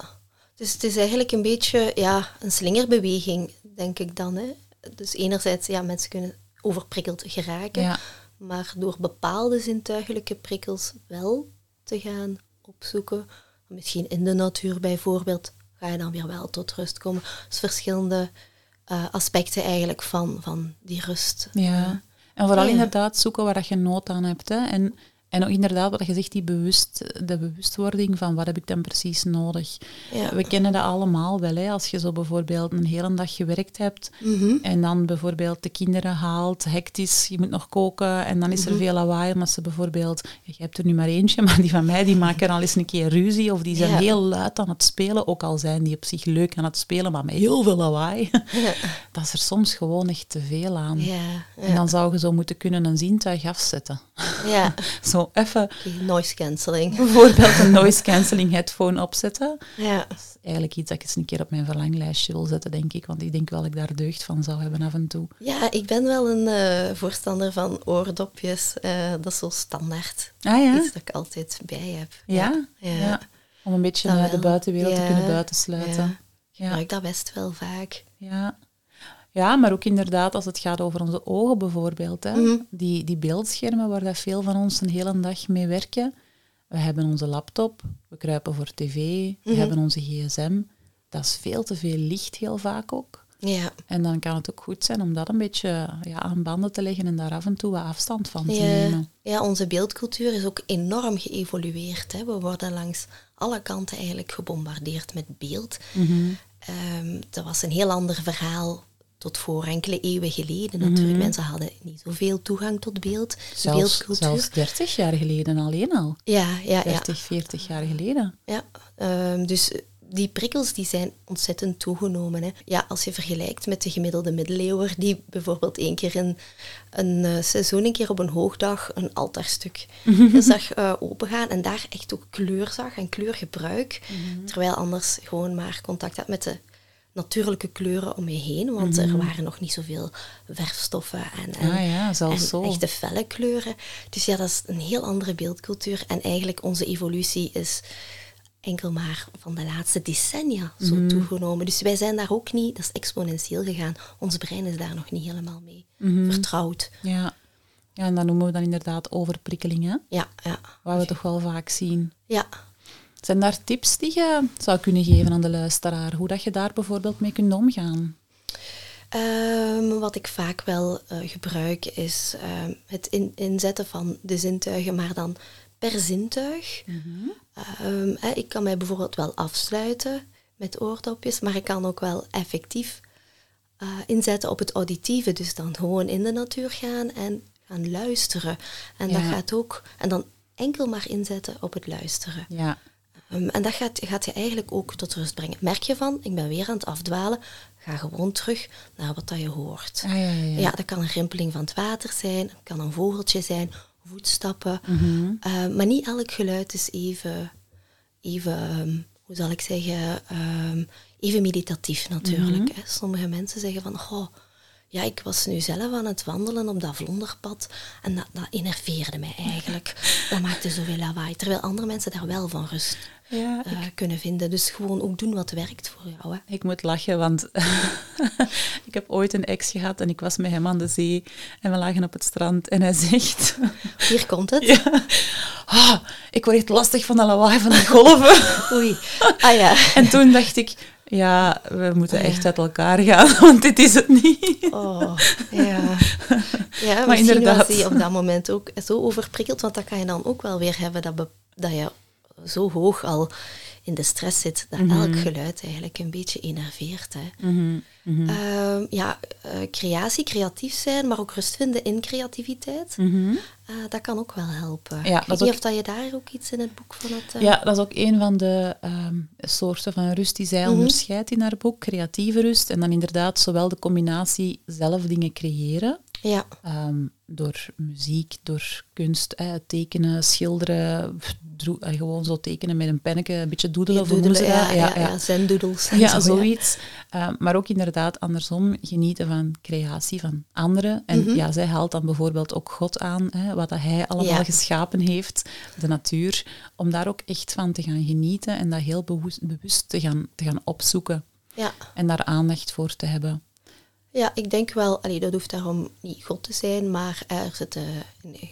Dus 0.54 0.72
het 0.72 0.84
is 0.84 0.96
eigenlijk 0.96 1.32
een 1.32 1.42
beetje 1.42 1.92
ja, 1.94 2.28
een 2.40 2.52
slingerbeweging, 2.52 3.50
denk 3.62 3.98
ik 3.98 4.16
dan. 4.16 4.34
Hè. 4.34 4.52
Dus 4.94 5.14
enerzijds, 5.14 5.66
ja, 5.66 5.82
mensen 5.82 6.08
kunnen 6.10 6.34
overprikkeld 6.60 7.22
geraken, 7.26 7.82
Ja, 7.82 7.98
maar 8.36 8.72
door 8.76 8.96
bepaalde 8.98 9.60
zintuigelijke 9.60 10.34
prikkels 10.34 10.92
wel 11.06 11.50
te 11.84 12.00
gaan 12.00 12.36
opzoeken, 12.60 13.26
misschien 13.66 14.08
in 14.08 14.24
de 14.24 14.32
natuur 14.34 14.80
bijvoorbeeld, 14.80 15.52
ga 15.74 15.86
je 15.88 15.98
dan 15.98 16.10
weer 16.10 16.26
wel 16.26 16.50
tot 16.50 16.72
rust 16.72 16.98
komen. 16.98 17.22
Dus 17.48 17.58
verschillende 17.58 18.30
eh, 18.84 19.04
aspecten 19.10 19.62
eigenlijk 19.62 20.02
van, 20.02 20.38
van 20.40 20.74
die 20.82 21.00
rust. 21.04 21.48
ja. 21.52 22.02
En 22.34 22.46
vooral 22.46 22.64
Ja. 22.64 22.70
inderdaad 22.70 23.16
zoeken 23.16 23.44
waar 23.44 23.54
dat 23.54 23.66
je 23.66 23.76
nood 23.76 24.08
aan 24.08 24.24
hebt. 24.24 24.48
Hè. 24.48 24.66
En, 24.66 24.94
en 25.30 25.42
ook 25.42 25.48
inderdaad, 25.50 25.90
wat 25.90 26.06
je 26.06 26.14
zegt, 26.14 26.32
die 26.32 26.42
bewust, 26.42 27.04
de 27.26 27.38
bewustwording 27.38 28.18
van 28.18 28.34
wat 28.34 28.46
heb 28.46 28.56
ik 28.56 28.66
dan 28.66 28.80
precies 28.80 29.22
nodig. 29.24 29.76
Ja. 30.12 30.34
We 30.34 30.44
kennen 30.46 30.72
dat 30.72 30.82
allemaal 30.82 31.40
wel. 31.40 31.54
Hè? 31.56 31.70
Als 31.70 31.86
je 31.86 31.98
zo 31.98 32.12
bijvoorbeeld 32.12 32.72
een 32.72 32.86
hele 32.86 33.14
dag 33.14 33.34
gewerkt 33.34 33.78
hebt 33.78 34.10
Mhm. 34.20 34.56
en 34.62 34.80
dan 34.80 35.06
bijvoorbeeld 35.06 35.62
de 35.62 35.68
kinderen 35.68 36.12
haalt, 36.14 36.64
hectisch, 36.64 37.26
je 37.26 37.38
moet 37.38 37.50
nog 37.50 37.68
koken 37.68 38.24
en 38.26 38.40
dan 38.40 38.52
is 38.52 38.60
Mhm. 38.64 38.72
er 38.72 38.76
veel 38.78 38.92
lawaai 38.94 39.32
omdat 39.32 39.50
ze 39.50 39.60
bijvoorbeeld, 39.60 40.28
je 40.42 40.54
hebt 40.58 40.78
er 40.78 40.84
nu 40.84 40.94
maar 40.94 41.06
eentje, 41.08 41.42
maar 41.46 41.60
die 41.60 41.70
van 41.70 41.84
mij 41.84 42.04
die 42.04 42.16
maken 42.16 42.48
al 42.48 42.60
eens 42.60 42.74
een 42.76 42.84
keer 42.84 43.08
ruzie 43.08 43.52
of 43.52 43.62
die 43.62 43.76
zijn 43.76 43.90
Ja. 43.90 43.96
heel 43.98 44.20
luid 44.22 44.58
aan 44.58 44.68
het 44.68 44.82
spelen, 44.82 45.26
ook 45.26 45.42
al 45.42 45.58
zijn 45.58 45.82
die 45.82 45.94
op 45.96 46.04
zich 46.04 46.24
leuk 46.24 46.58
aan 46.58 46.64
het 46.64 46.76
spelen, 46.76 47.12
maar 47.12 47.24
met 47.24 47.34
heel 47.34 47.62
veel 47.62 47.76
lawaai. 47.76 48.30
Ja. 48.52 48.72
Dat 49.12 49.24
is 49.24 49.32
er 49.32 49.38
soms 49.38 49.74
gewoon 49.74 50.08
echt 50.08 50.28
te 50.28 50.40
veel 50.40 50.76
aan. 50.78 51.00
Ja, 51.00 51.18
En 51.56 51.74
dan 51.74 51.88
zou 51.88 52.12
je 52.12 52.18
zo 52.18 52.32
moeten 52.32 52.56
kunnen 52.56 52.84
een 52.84 52.98
zintuig 52.98 53.44
afzetten. 53.44 54.00
Ja. 54.46 54.74
Zo 55.10 55.30
even 55.32 55.68
noise 56.00 56.34
cancelling. 56.34 56.96
bijvoorbeeld 57.04 57.58
een 57.58 57.70
noise 57.70 58.02
cancelling 58.02 58.50
headphone 58.50 59.02
opzetten. 59.02 59.58
Ja. 59.76 60.04
Dat 60.08 60.18
is 60.18 60.36
eigenlijk 60.42 60.76
iets 60.76 60.88
dat 60.88 60.98
ik 60.98 61.02
eens 61.02 61.16
een 61.16 61.24
keer 61.24 61.40
op 61.40 61.50
mijn 61.50 61.64
verlanglijstje 61.64 62.32
wil 62.32 62.46
zetten, 62.46 62.70
denk 62.70 62.92
ik. 62.92 63.06
Want 63.06 63.22
ik 63.22 63.32
denk 63.32 63.50
wel 63.50 63.58
dat 63.58 63.68
ik 63.68 63.76
daar 63.76 63.94
deugd 63.94 64.24
van 64.24 64.42
zou 64.42 64.62
hebben 64.62 64.82
af 64.82 64.94
en 64.94 65.06
toe. 65.06 65.28
ja, 65.38 65.70
ik 65.70 65.86
ben 65.86 66.04
wel 66.04 66.30
een 66.30 66.48
eh, 66.48 66.94
voorstander 66.94 67.52
van 67.52 67.80
oordopjes. 67.84 68.74
Eh, 68.80 69.10
dat 69.10 69.32
is 69.32 69.38
zo 69.38 69.48
standaard. 69.48 70.32
Ah 70.42 70.62
ja? 70.62 70.76
Iets 70.76 70.92
dat 70.92 71.02
ik 71.02 71.10
altijd 71.10 71.60
bij 71.64 71.96
heb. 71.98 72.12
Ja? 72.26 72.66
Ja. 72.76 72.90
Ja. 72.90 73.20
Om 73.64 73.72
een 73.72 73.82
beetje 73.82 74.08
eh, 74.08 74.30
de 74.30 74.38
buitenwereld 74.38 74.94
te 74.94 75.04
kunnen 75.06 75.26
buitensluiten. 75.26 76.18
Ja. 76.50 76.64
Ik 76.64 76.66
gebruik 76.66 76.88
dat 76.88 77.02
best 77.02 77.32
wel 77.34 77.52
vaak. 77.52 78.04
Ja. 78.16 78.58
Ja, 79.32 79.56
maar 79.56 79.72
ook 79.72 79.84
inderdaad 79.84 80.34
als 80.34 80.44
het 80.44 80.58
gaat 80.58 80.80
over 80.80 81.00
onze 81.00 81.26
ogen 81.26 81.58
bijvoorbeeld. 81.58 82.24
Hè. 82.24 82.34
Mhm. 82.40 82.56
Die, 82.70 83.04
die 83.04 83.16
beeldschermen 83.16 83.88
waar 83.88 84.04
dat 84.04 84.18
veel 84.18 84.42
van 84.42 84.56
ons 84.56 84.80
een 84.80 84.90
hele 84.90 85.20
dag 85.20 85.48
mee 85.48 85.66
werken. 85.66 86.14
We 86.66 86.78
hebben 86.78 87.04
onze 87.04 87.26
laptop, 87.26 87.82
we 88.08 88.16
kruipen 88.16 88.54
voor 88.54 88.70
tv, 88.74 88.94
we 88.94 89.36
Mhm. 89.50 89.58
hebben 89.58 89.78
onze 89.78 90.00
gsm. 90.00 90.60
Dat 91.08 91.24
is 91.24 91.36
veel 91.40 91.62
te 91.62 91.76
veel 91.76 91.96
licht 91.96 92.36
heel 92.36 92.58
vaak 92.58 92.92
ook. 92.92 93.24
Ja. 93.38 93.70
En 93.86 94.02
dan 94.02 94.18
kan 94.18 94.34
het 94.34 94.50
ook 94.50 94.62
goed 94.62 94.84
zijn 94.84 95.00
om 95.00 95.14
dat 95.14 95.28
een 95.28 95.38
beetje 95.38 95.88
ja, 96.02 96.18
aan 96.22 96.42
banden 96.42 96.72
te 96.72 96.82
leggen 96.82 97.06
en 97.06 97.16
daar 97.16 97.30
af 97.32 97.46
en 97.46 97.54
toe 97.56 97.70
wat 97.70 97.82
afstand 97.84 98.28
van 98.28 98.46
te 98.46 98.52
Ja, 98.52 98.60
nemen. 98.60 99.08
ja, 99.22 99.42
onze 99.42 99.66
beeldcultuur 99.66 100.34
is 100.34 100.44
ook 100.44 100.62
enorm 100.66 101.18
geëvolueerd. 101.18 102.12
Hè. 102.12 102.24
We 102.24 102.40
worden 102.40 102.72
langs 102.72 103.06
alle 103.34 103.62
kanten 103.62 103.96
eigenlijk 103.96 104.32
gebombardeerd 104.32 105.14
met 105.14 105.38
beeld. 105.38 105.78
Mhm. 105.92 106.28
Ehm, 106.58 107.20
dat 107.30 107.44
was 107.44 107.62
een 107.62 107.70
heel 107.70 107.90
ander 107.90 108.14
verhaal 108.22 108.84
tot 109.20 109.38
voor 109.38 109.64
enkele 109.64 110.00
eeuwen 110.00 110.30
geleden. 110.30 110.80
Mhm. 110.80 110.88
Natuurlijk, 110.90 111.18
mensen 111.18 111.42
hadden 111.42 111.70
niet 111.82 112.02
zoveel 112.04 112.42
toegang 112.42 112.80
tot 112.80 113.00
beeld, 113.00 113.36
Zelfs, 113.54 113.78
beeldcultuur. 113.78 114.28
zelfs 114.28 114.50
30 114.50 114.96
jaar 114.96 115.12
geleden 115.12 115.58
alleen 115.58 115.96
al. 115.96 116.16
Ja, 116.24 116.58
ja, 116.64 116.76
ja. 116.76 116.82
30, 116.82 117.18
40 117.18 117.66
jaar 117.66 117.84
geleden. 117.84 118.38
Ja, 118.44 118.64
ehm, 118.96 119.44
dus 119.44 119.70
die 120.12 120.28
prikkels 120.28 120.72
die 120.72 120.86
zijn 120.86 121.12
ontzettend 121.24 121.78
toegenomen. 121.78 122.42
Hè. 122.42 122.50
Ja, 122.64 122.84
als 122.88 123.04
je 123.04 123.12
vergelijkt 123.12 123.66
met 123.66 123.82
de 123.82 123.90
gemiddelde 123.90 124.32
middeleeuwer, 124.32 124.94
die 124.96 125.22
bijvoorbeeld 125.26 125.78
één 125.78 125.94
keer 125.94 126.16
in 126.16 126.38
een 126.90 127.24
eh, 127.24 127.42
seizoen, 127.42 127.84
een 127.84 127.92
keer 127.92 128.10
op 128.10 128.18
een 128.18 128.28
hoogdag, 128.28 128.90
een 128.94 129.14
altaarstuk 129.14 129.86
zag 130.38 130.72
eh, 130.72 130.92
opengaan 131.00 131.48
en 131.48 131.62
daar 131.62 131.86
echt 131.88 132.14
ook 132.14 132.26
kleur 132.30 132.68
zag 132.68 132.96
en 132.96 133.08
kleurgebruik. 133.08 134.00
Terwijl 134.44 134.74
anders 134.74 135.18
gewoon 135.22 135.54
maar 135.54 135.80
contact 135.82 136.16
had 136.16 136.28
met 136.28 136.42
de 136.42 136.58
natuurlijke 137.20 137.68
kleuren 137.68 138.16
om 138.16 138.28
je 138.28 138.38
heen, 138.38 138.72
want 138.74 138.98
er 138.98 139.16
waren 139.16 139.44
nog 139.44 139.60
niet 139.60 139.72
zoveel 139.72 140.10
verfstoffen 140.48 141.24
en, 141.44 141.52
en, 141.54 141.70
Ah 141.70 141.84
ja, 141.86 142.12
zelfs 142.12 142.40
en 142.42 142.48
zo. 142.48 142.62
echte 142.62 142.88
felle 142.88 143.24
kleuren. 143.26 143.74
Dus 144.10 144.24
ja, 144.24 144.36
dat 144.36 144.46
is 144.48 144.62
een 144.66 144.80
heel 144.80 145.02
andere 145.04 145.34
beeldcultuur. 145.34 146.04
En 146.06 146.22
eigenlijk 146.22 146.62
onze 146.62 146.84
evolutie 146.84 147.50
is 147.52 147.80
enkel 148.60 148.92
maar 148.92 149.28
van 149.38 149.54
de 149.54 149.64
laatste 149.64 150.02
decennia 150.02 150.72
zo 150.80 150.94
Mhm. 150.94 151.08
toegenomen. 151.08 151.66
Dus 151.66 151.80
wij 151.82 151.96
zijn 151.96 152.16
daar 152.16 152.30
ook 152.30 152.52
niet, 152.52 152.76
dat 152.76 152.84
is 152.84 152.92
exponentieel 152.92 153.64
gegaan. 153.64 153.94
Ons 154.18 154.36
brein 154.36 154.64
is 154.66 154.76
daar 154.76 154.94
nog 154.94 155.10
niet 155.10 155.24
helemaal 155.24 155.60
mee 155.64 155.84
Mhm. 155.96 156.30
vertrouwd. 156.30 156.90
Ja. 157.02 157.34
ja, 157.92 158.04
en 158.04 158.14
dat 158.14 158.24
noemen 158.26 158.46
we 158.46 158.52
dan 158.52 158.62
inderdaad 158.62 159.10
overprikkeling, 159.10 159.84
hè? 159.84 159.96
Ja, 160.08 160.28
ja, 160.44 160.60
wat 160.82 160.98
we 160.98 161.06
toch 161.06 161.22
wel 161.22 161.38
vaak 161.40 161.68
zien. 161.68 162.12
ja. 162.26 162.46
Zijn 163.20 163.40
daar 163.40 163.64
tips 163.64 163.96
die 163.98 164.12
je 164.14 164.46
zou 164.58 164.78
kunnen 164.78 165.04
geven 165.04 165.32
aan 165.32 165.40
de 165.40 165.50
luisteraar? 165.50 166.14
Hoe 166.14 166.28
dat 166.28 166.42
je 166.42 166.50
daar 166.50 166.72
bijvoorbeeld 166.72 167.20
mee 167.20 167.32
kunt 167.32 167.52
omgaan? 167.52 168.16
Ehm, 169.08 169.88
wat 169.98 170.14
ik 170.16 170.28
vaak 170.28 170.62
wel 170.64 171.00
eh, 171.08 171.18
gebruik 171.22 171.86
is 171.86 172.34
ehm, 172.40 172.72
het 172.86 173.06
in- 173.06 173.32
inzetten 173.34 173.86
van 173.86 174.18
de 174.22 174.36
zintuigen, 174.38 174.94
maar 174.94 175.14
dan 175.14 175.36
per 175.78 176.00
zintuig. 176.00 176.82
Ehm, 177.54 178.14
hè, 178.18 178.30
ik 178.30 178.48
kan 178.48 178.62
mij 178.62 178.76
bijvoorbeeld 178.76 179.14
wel 179.16 179.34
afsluiten 179.34 180.22
met 180.56 180.80
oordopjes, 180.80 181.40
maar 181.40 181.56
ik 181.56 181.64
kan 181.64 181.86
ook 181.86 182.00
wel 182.00 182.24
effectief 182.30 183.00
eh, 183.76 183.88
inzetten 184.06 184.50
op 184.50 184.58
het 184.58 184.72
auditieve. 184.72 185.32
Dus 185.32 185.54
dan 185.54 185.76
gewoon 185.76 186.08
in 186.08 186.22
de 186.22 186.32
natuur 186.32 186.70
gaan 186.70 187.10
en 187.12 187.42
gaan 187.66 187.90
luisteren. 187.90 188.56
En 188.96 189.08
dat 189.08 189.22
gaat 189.22 189.52
ook, 189.52 189.82
en 189.98 190.08
dan 190.08 190.24
enkel 190.54 190.86
maar 190.86 191.08
inzetten 191.08 191.56
op 191.60 191.72
het 191.72 191.86
luisteren. 191.86 192.46
Ja, 192.48 192.78
Ehm, 193.30 193.48
en 193.48 193.62
dat 193.62 193.72
gaat, 193.72 194.00
gaat 194.04 194.24
je 194.24 194.32
eigenlijk 194.32 194.72
ook 194.72 194.94
tot 194.94 195.14
rust 195.14 195.34
brengen. 195.34 195.56
Merk 195.60 195.82
je 195.82 195.96
van, 195.96 196.18
ik 196.22 196.34
ben 196.34 196.48
weer 196.48 196.68
aan 196.68 196.74
het 196.74 196.86
afdwalen, 196.86 197.38
ga 197.76 197.96
gewoon 197.96 198.32
terug 198.32 198.68
naar 198.96 199.14
wat 199.14 199.28
dat 199.28 199.40
je 199.40 199.48
hoort. 199.48 200.02
ah, 200.06 200.10
ja, 200.10 200.18
ja. 200.18 200.32
ja. 200.32 200.58
Ja, 200.58 200.70
dat 200.70 200.84
kan 200.84 200.98
een 200.98 201.06
rimpeling 201.06 201.52
van 201.52 201.60
het 201.60 201.74
water 201.74 202.12
zijn, 202.12 202.48
het 202.48 202.60
kan 202.62 202.80
een 202.80 202.92
vogeltje 202.92 203.40
zijn, 203.40 203.72
voetstappen. 204.06 204.80
Mhm. 204.86 205.32
Eh, 205.40 205.66
maar 205.66 205.86
niet 205.86 206.06
elk 206.06 206.30
geluid 206.30 206.74
is 206.74 206.90
even 206.90 207.50
even, 208.20 208.56
ehm, 208.56 208.96
hoe 209.22 209.36
zal 209.36 209.50
ik 209.50 209.60
zeggen, 209.60 210.26
ehm, 210.28 210.84
even 211.20 211.42
meditatief 211.42 212.08
natuurlijk. 212.08 212.68
Mhm. 212.68 212.74
hè. 212.74 212.82
Sommige 212.84 213.26
mensen 213.26 213.60
zeggen 213.60 213.82
van, 213.82 213.98
goh, 213.98 214.26
ja, 214.92 215.02
ik 215.02 215.20
was 215.24 215.46
nu 215.46 215.60
zelf 215.60 215.92
aan 215.92 216.06
het 216.06 216.24
wandelen 216.24 216.68
op 216.68 216.80
dat 216.80 216.96
vlonderpad 216.96 217.68
en 218.02 218.14
dat, 218.14 218.26
dat 218.32 218.46
enerveerde 218.50 219.18
mij 219.18 219.34
eigenlijk. 219.38 219.94
Dat 220.30 220.40
maakte 220.40 220.70
zoveel 220.70 220.96
lawaai. 220.96 221.36
Terwijl 221.36 221.60
andere 221.60 221.86
mensen 221.86 222.12
daar 222.12 222.26
wel 222.26 222.48
van 222.48 222.66
rust 222.70 222.96
Ja, 223.28 223.62
eh, 223.64 223.78
kunnen 223.94 224.18
vinden. 224.18 224.50
Dus 224.50 224.70
gewoon 224.70 225.02
ook 225.02 225.18
doen 225.18 225.34
wat 225.34 225.50
werkt 225.50 225.88
voor 225.88 226.12
jou. 226.20 226.34
Hè. 226.34 226.54
Ik 226.54 226.64
moet 226.64 226.82
lachen, 226.82 227.18
want 227.18 227.48
ik 228.88 228.94
heb 228.94 229.04
ooit 229.10 229.32
een 229.32 229.44
ex 229.44 229.70
gehad 229.70 230.00
en 230.00 230.08
ik 230.08 230.20
was 230.20 230.36
met 230.36 230.50
hem 230.50 230.66
aan 230.66 230.78
de 230.78 230.88
zee 230.88 231.22
en 231.60 231.70
we 231.70 231.76
lagen 231.76 232.04
op 232.04 232.12
het 232.12 232.24
strand 232.24 232.68
en 232.68 232.82
hij 232.82 232.92
zegt... 232.92 233.58
Hier 234.08 234.26
komt 234.26 234.50
het. 234.50 234.64
Ja, 235.70 235.82
ah, 235.92 236.00
ik 236.30 236.44
word 236.44 236.56
echt 236.56 236.68
lastig 236.68 237.04
van 237.04 237.16
de 237.16 237.24
lawaai 237.24 237.60
van 237.60 237.70
de 237.70 237.86
golven. 237.86 238.76
Oei. 238.76 238.96
Ah 239.38 239.54
ja. 239.54 239.94
En 239.94 240.08
toen 240.08 240.32
dacht 240.32 240.56
ik, 240.56 240.74
ja, 241.10 241.60
we 241.68 241.90
moeten 241.94 242.18
Oh, 242.18 242.24
ja. 242.24 242.30
echt 242.30 242.44
uit 242.44 242.58
elkaar 242.58 242.98
gaan, 242.98 243.34
want 243.40 243.62
dit 243.62 243.78
is 243.78 243.94
het 243.94 244.08
niet. 244.08 244.66
Oh, 244.70 245.18
ja. 245.50 245.80
Ja, 246.80 246.94
Maar 246.94 247.08
misschien 247.08 247.28
inderdaad. 247.36 247.66
was 247.66 247.76
hij 247.76 247.86
op 247.86 247.98
dat 247.98 248.10
moment 248.10 248.50
ook 248.50 248.70
zo 248.84 249.02
overprikkeld, 249.02 249.60
want 249.60 249.74
dat 249.74 249.84
kan 249.84 249.98
je 249.98 250.04
dan 250.04 250.24
ook 250.24 250.42
wel 250.42 250.58
weer 250.58 250.78
hebben, 250.78 251.02
dat, 251.02 251.28
dat 251.54 251.70
je 251.72 251.90
zo 252.46 252.70
hoog 252.70 253.04
al 253.04 253.30
in 253.82 253.94
de 253.94 254.02
stress 254.02 254.40
zit, 254.40 254.66
dat 254.70 254.80
Mhm. 254.80 255.00
elk 255.00 255.16
geluid 255.18 255.60
eigenlijk 255.64 255.98
een 255.98 256.10
beetje 256.10 256.40
enerveert. 256.40 257.14
Hè. 257.18 257.50
Ehm, 258.04 258.86
ja, 258.90 259.18
eh, 259.42 259.50
creatie, 259.70 260.24
creatief 260.24 260.74
zijn, 260.74 261.06
maar 261.08 261.18
ook 261.20 261.32
rust 261.32 261.56
vinden 261.56 261.84
in 261.84 262.00
creativiteit, 262.00 262.96
Mhm. 262.96 263.30
eh, 263.66 263.74
dat 263.88 264.00
kan 264.00 264.18
ook 264.18 264.32
wel 264.34 264.46
helpen. 264.46 265.00
Ja, 265.04 265.22
dat 265.26 265.38
weet 265.38 265.48
ook- 265.48 265.54
of 265.54 265.60
dat 265.60 265.74
je 265.74 265.82
daar 265.82 266.14
ook 266.14 266.28
iets 266.30 266.52
in 266.52 266.60
het 266.60 266.74
boek 266.74 266.94
van 266.94 267.10
had... 267.12 267.34
eh, 267.34 267.40
Ja, 267.42 267.60
dat 267.64 267.76
is 267.76 267.82
ook 267.82 267.94
een 267.94 268.18
van 268.18 268.36
de 268.36 268.76
ehm, 268.80 269.14
soorten 269.38 269.92
van 269.92 270.10
rust 270.10 270.36
die 270.36 270.46
zij 270.46 270.66
onderscheidt 270.66 271.30
in 271.30 271.40
haar 271.40 271.56
boek, 271.58 271.78
creatieve 271.80 272.40
rust. 272.40 272.70
En 272.70 272.80
dan 272.80 272.92
inderdaad 272.92 273.38
zowel 273.40 273.68
de 273.68 273.78
combinatie 273.78 274.60
zelf 274.66 275.02
dingen 275.02 275.32
creëren, 275.32 275.98
ja. 276.22 276.44
ehm, 276.62 277.06
door 277.26 277.66
muziek, 277.76 278.36
door 278.42 278.84
kunst, 278.92 279.32
eh, 279.32 279.54
tekenen, 279.66 280.24
schilderen, 280.24 281.18
eh, 281.80 281.96
gewoon 281.96 282.24
zo 282.24 282.40
tekenen 282.40 282.76
met 282.76 282.88
een 282.88 283.00
pennetje, 283.00 283.34
een 283.34 283.48
beetje 283.48 283.70
doedelen. 283.70 284.08
Doodelen, 284.08 284.44
ja, 284.44 284.66
dat? 284.66 284.74
ja, 284.76 284.94
ja, 285.00 285.08
Ja, 285.08 285.18
zo, 285.18 285.96
ja. 285.96 286.20
zoiets. 286.20 286.78
Uh, 287.14 287.28
maar 287.38 287.56
ook 287.56 287.68
inderdaad 287.68 288.20
andersom, 288.20 288.76
genieten 288.82 289.26
van 289.26 289.54
creatie 289.62 290.20
van 290.20 290.44
anderen. 290.52 291.02
En 291.06 291.18
Mhm. 291.20 291.34
ja, 291.34 291.52
zij 291.52 291.66
haalt 291.66 291.90
dan 291.90 292.04
bijvoorbeeld 292.04 292.54
ook 292.54 292.70
God 292.70 292.98
aan, 292.98 293.28
hè, 293.30 293.54
wat 293.54 293.68
dat 293.68 293.78
hij 293.80 294.06
allemaal 294.06 294.44
geschapen 294.44 295.00
heeft, 295.00 295.48
de 295.80 295.88
natuur, 295.88 296.46
om 296.76 296.90
daar 296.90 297.08
ook 297.08 297.20
echt 297.26 297.52
van 297.52 297.72
te 297.72 297.82
gaan 297.82 298.04
genieten 298.04 298.58
en 298.58 298.70
dat 298.70 298.80
heel 298.80 299.02
bewust, 299.02 299.46
bewust 299.46 299.88
te, 299.88 300.00
gaan, 300.00 300.26
te 300.34 300.44
gaan 300.44 300.60
opzoeken 300.64 301.24
Ja. 301.54 301.72
en 301.94 302.06
daar 302.06 302.24
aandacht 302.24 302.72
voor 302.72 302.96
te 302.96 303.06
hebben. 303.06 303.42
Ja, 304.12 304.34
ik 304.34 304.50
denk 304.50 304.72
wel, 304.72 305.02
allee, 305.02 305.20
dat 305.20 305.32
hoeft 305.32 305.50
daarom 305.50 305.88
niet 306.00 306.24
God 306.24 306.42
te 306.42 306.52
zijn, 306.52 306.90
maar 306.90 307.22
er 307.26 307.50
zit 307.54 307.78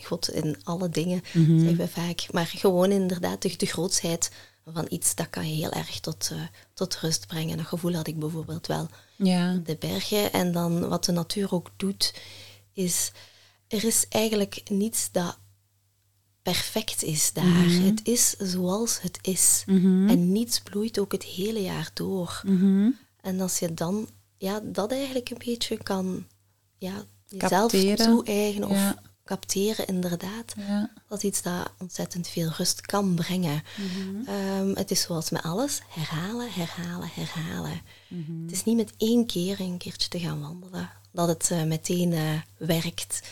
God 0.05 0.31
in 0.31 0.57
alle 0.65 0.89
dingen, 0.89 1.23
Mhm. 1.33 1.59
zeggen 1.59 1.77
we 1.77 1.89
vaak. 1.89 2.27
Maar 2.33 2.47
gewoon 2.47 2.91
inderdaad 2.91 3.43
de, 3.43 3.57
de 3.57 3.67
grootsheid 3.67 4.31
van 4.73 4.87
iets, 4.89 5.15
dat 5.15 5.31
kan 5.31 5.49
je 5.49 5.55
heel 5.55 5.71
erg 5.73 6.01
tot, 6.01 6.29
eh, 6.33 6.41
tot 6.75 6.97
rust 6.97 7.27
brengen. 7.27 7.57
Dat 7.57 7.67
gevoel 7.67 7.95
had 7.95 8.07
ik 8.07 8.19
bijvoorbeeld 8.19 8.67
wel 8.67 8.89
Ja, 9.17 9.61
de 9.65 9.77
bergen. 9.77 10.33
En 10.33 10.53
dan 10.53 10.89
wat 10.89 11.05
de 11.05 11.13
natuur 11.13 11.53
ook 11.55 11.71
doet, 11.77 12.15
is 12.73 13.13
er 13.69 13.85
is 13.85 14.07
eigenlijk 14.09 14.63
niets 14.71 15.09
dat 15.13 15.39
perfect 16.43 17.03
is 17.03 17.33
daar. 17.33 17.45
Mhm. 17.45 17.83
Het 17.85 18.01
is 18.05 18.31
zoals 18.31 19.01
het 19.01 19.19
is. 19.23 19.63
Mhm. 19.67 20.09
En 20.09 20.33
niets 20.33 20.61
bloeit 20.61 20.99
ook 20.99 21.13
het 21.13 21.23
hele 21.25 21.63
jaar 21.63 21.91
door. 21.95 22.41
Mhm. 22.45 22.91
En 23.21 23.41
als 23.41 23.59
je 23.59 23.75
dan 23.75 24.09
ja, 24.39 24.61
dat 24.63 24.93
eigenlijk 24.93 25.31
een 25.31 25.43
beetje 25.45 25.83
kan 25.83 26.25
ja, 26.79 26.93
jezelf 27.27 27.73
toe-eigenen 27.97 28.69
of 28.69 28.77
Ja. 28.77 28.97
capteren, 29.25 29.87
inderdaad. 29.87 30.55
ja. 30.57 30.91
Dat 31.09 31.19
is 31.19 31.25
iets 31.25 31.43
dat 31.43 31.73
ontzettend 31.79 32.29
veel 32.29 32.51
rust 32.57 32.81
kan 32.81 33.15
brengen. 33.15 33.63
Mhm. 33.77 34.29
Ehm, 34.29 34.75
het 34.75 34.91
is 34.91 35.01
zoals 35.01 35.31
met 35.31 35.43
alles, 35.43 35.81
herhalen, 35.89 36.49
herhalen, 36.53 37.09
herhalen. 37.13 37.81
Mhm. 38.09 38.43
Het 38.43 38.53
is 38.53 38.65
niet 38.65 38.77
met 38.77 38.93
één 38.97 39.27
keer 39.27 39.61
een 39.61 39.79
keertje 39.79 40.09
te 40.09 40.19
gaan 40.19 40.41
wandelen, 40.41 40.91
dat 41.13 41.29
het 41.29 41.51
eh, 41.51 41.63
meteen 41.63 42.13
eh, 42.13 42.21
werkt. 42.57 43.23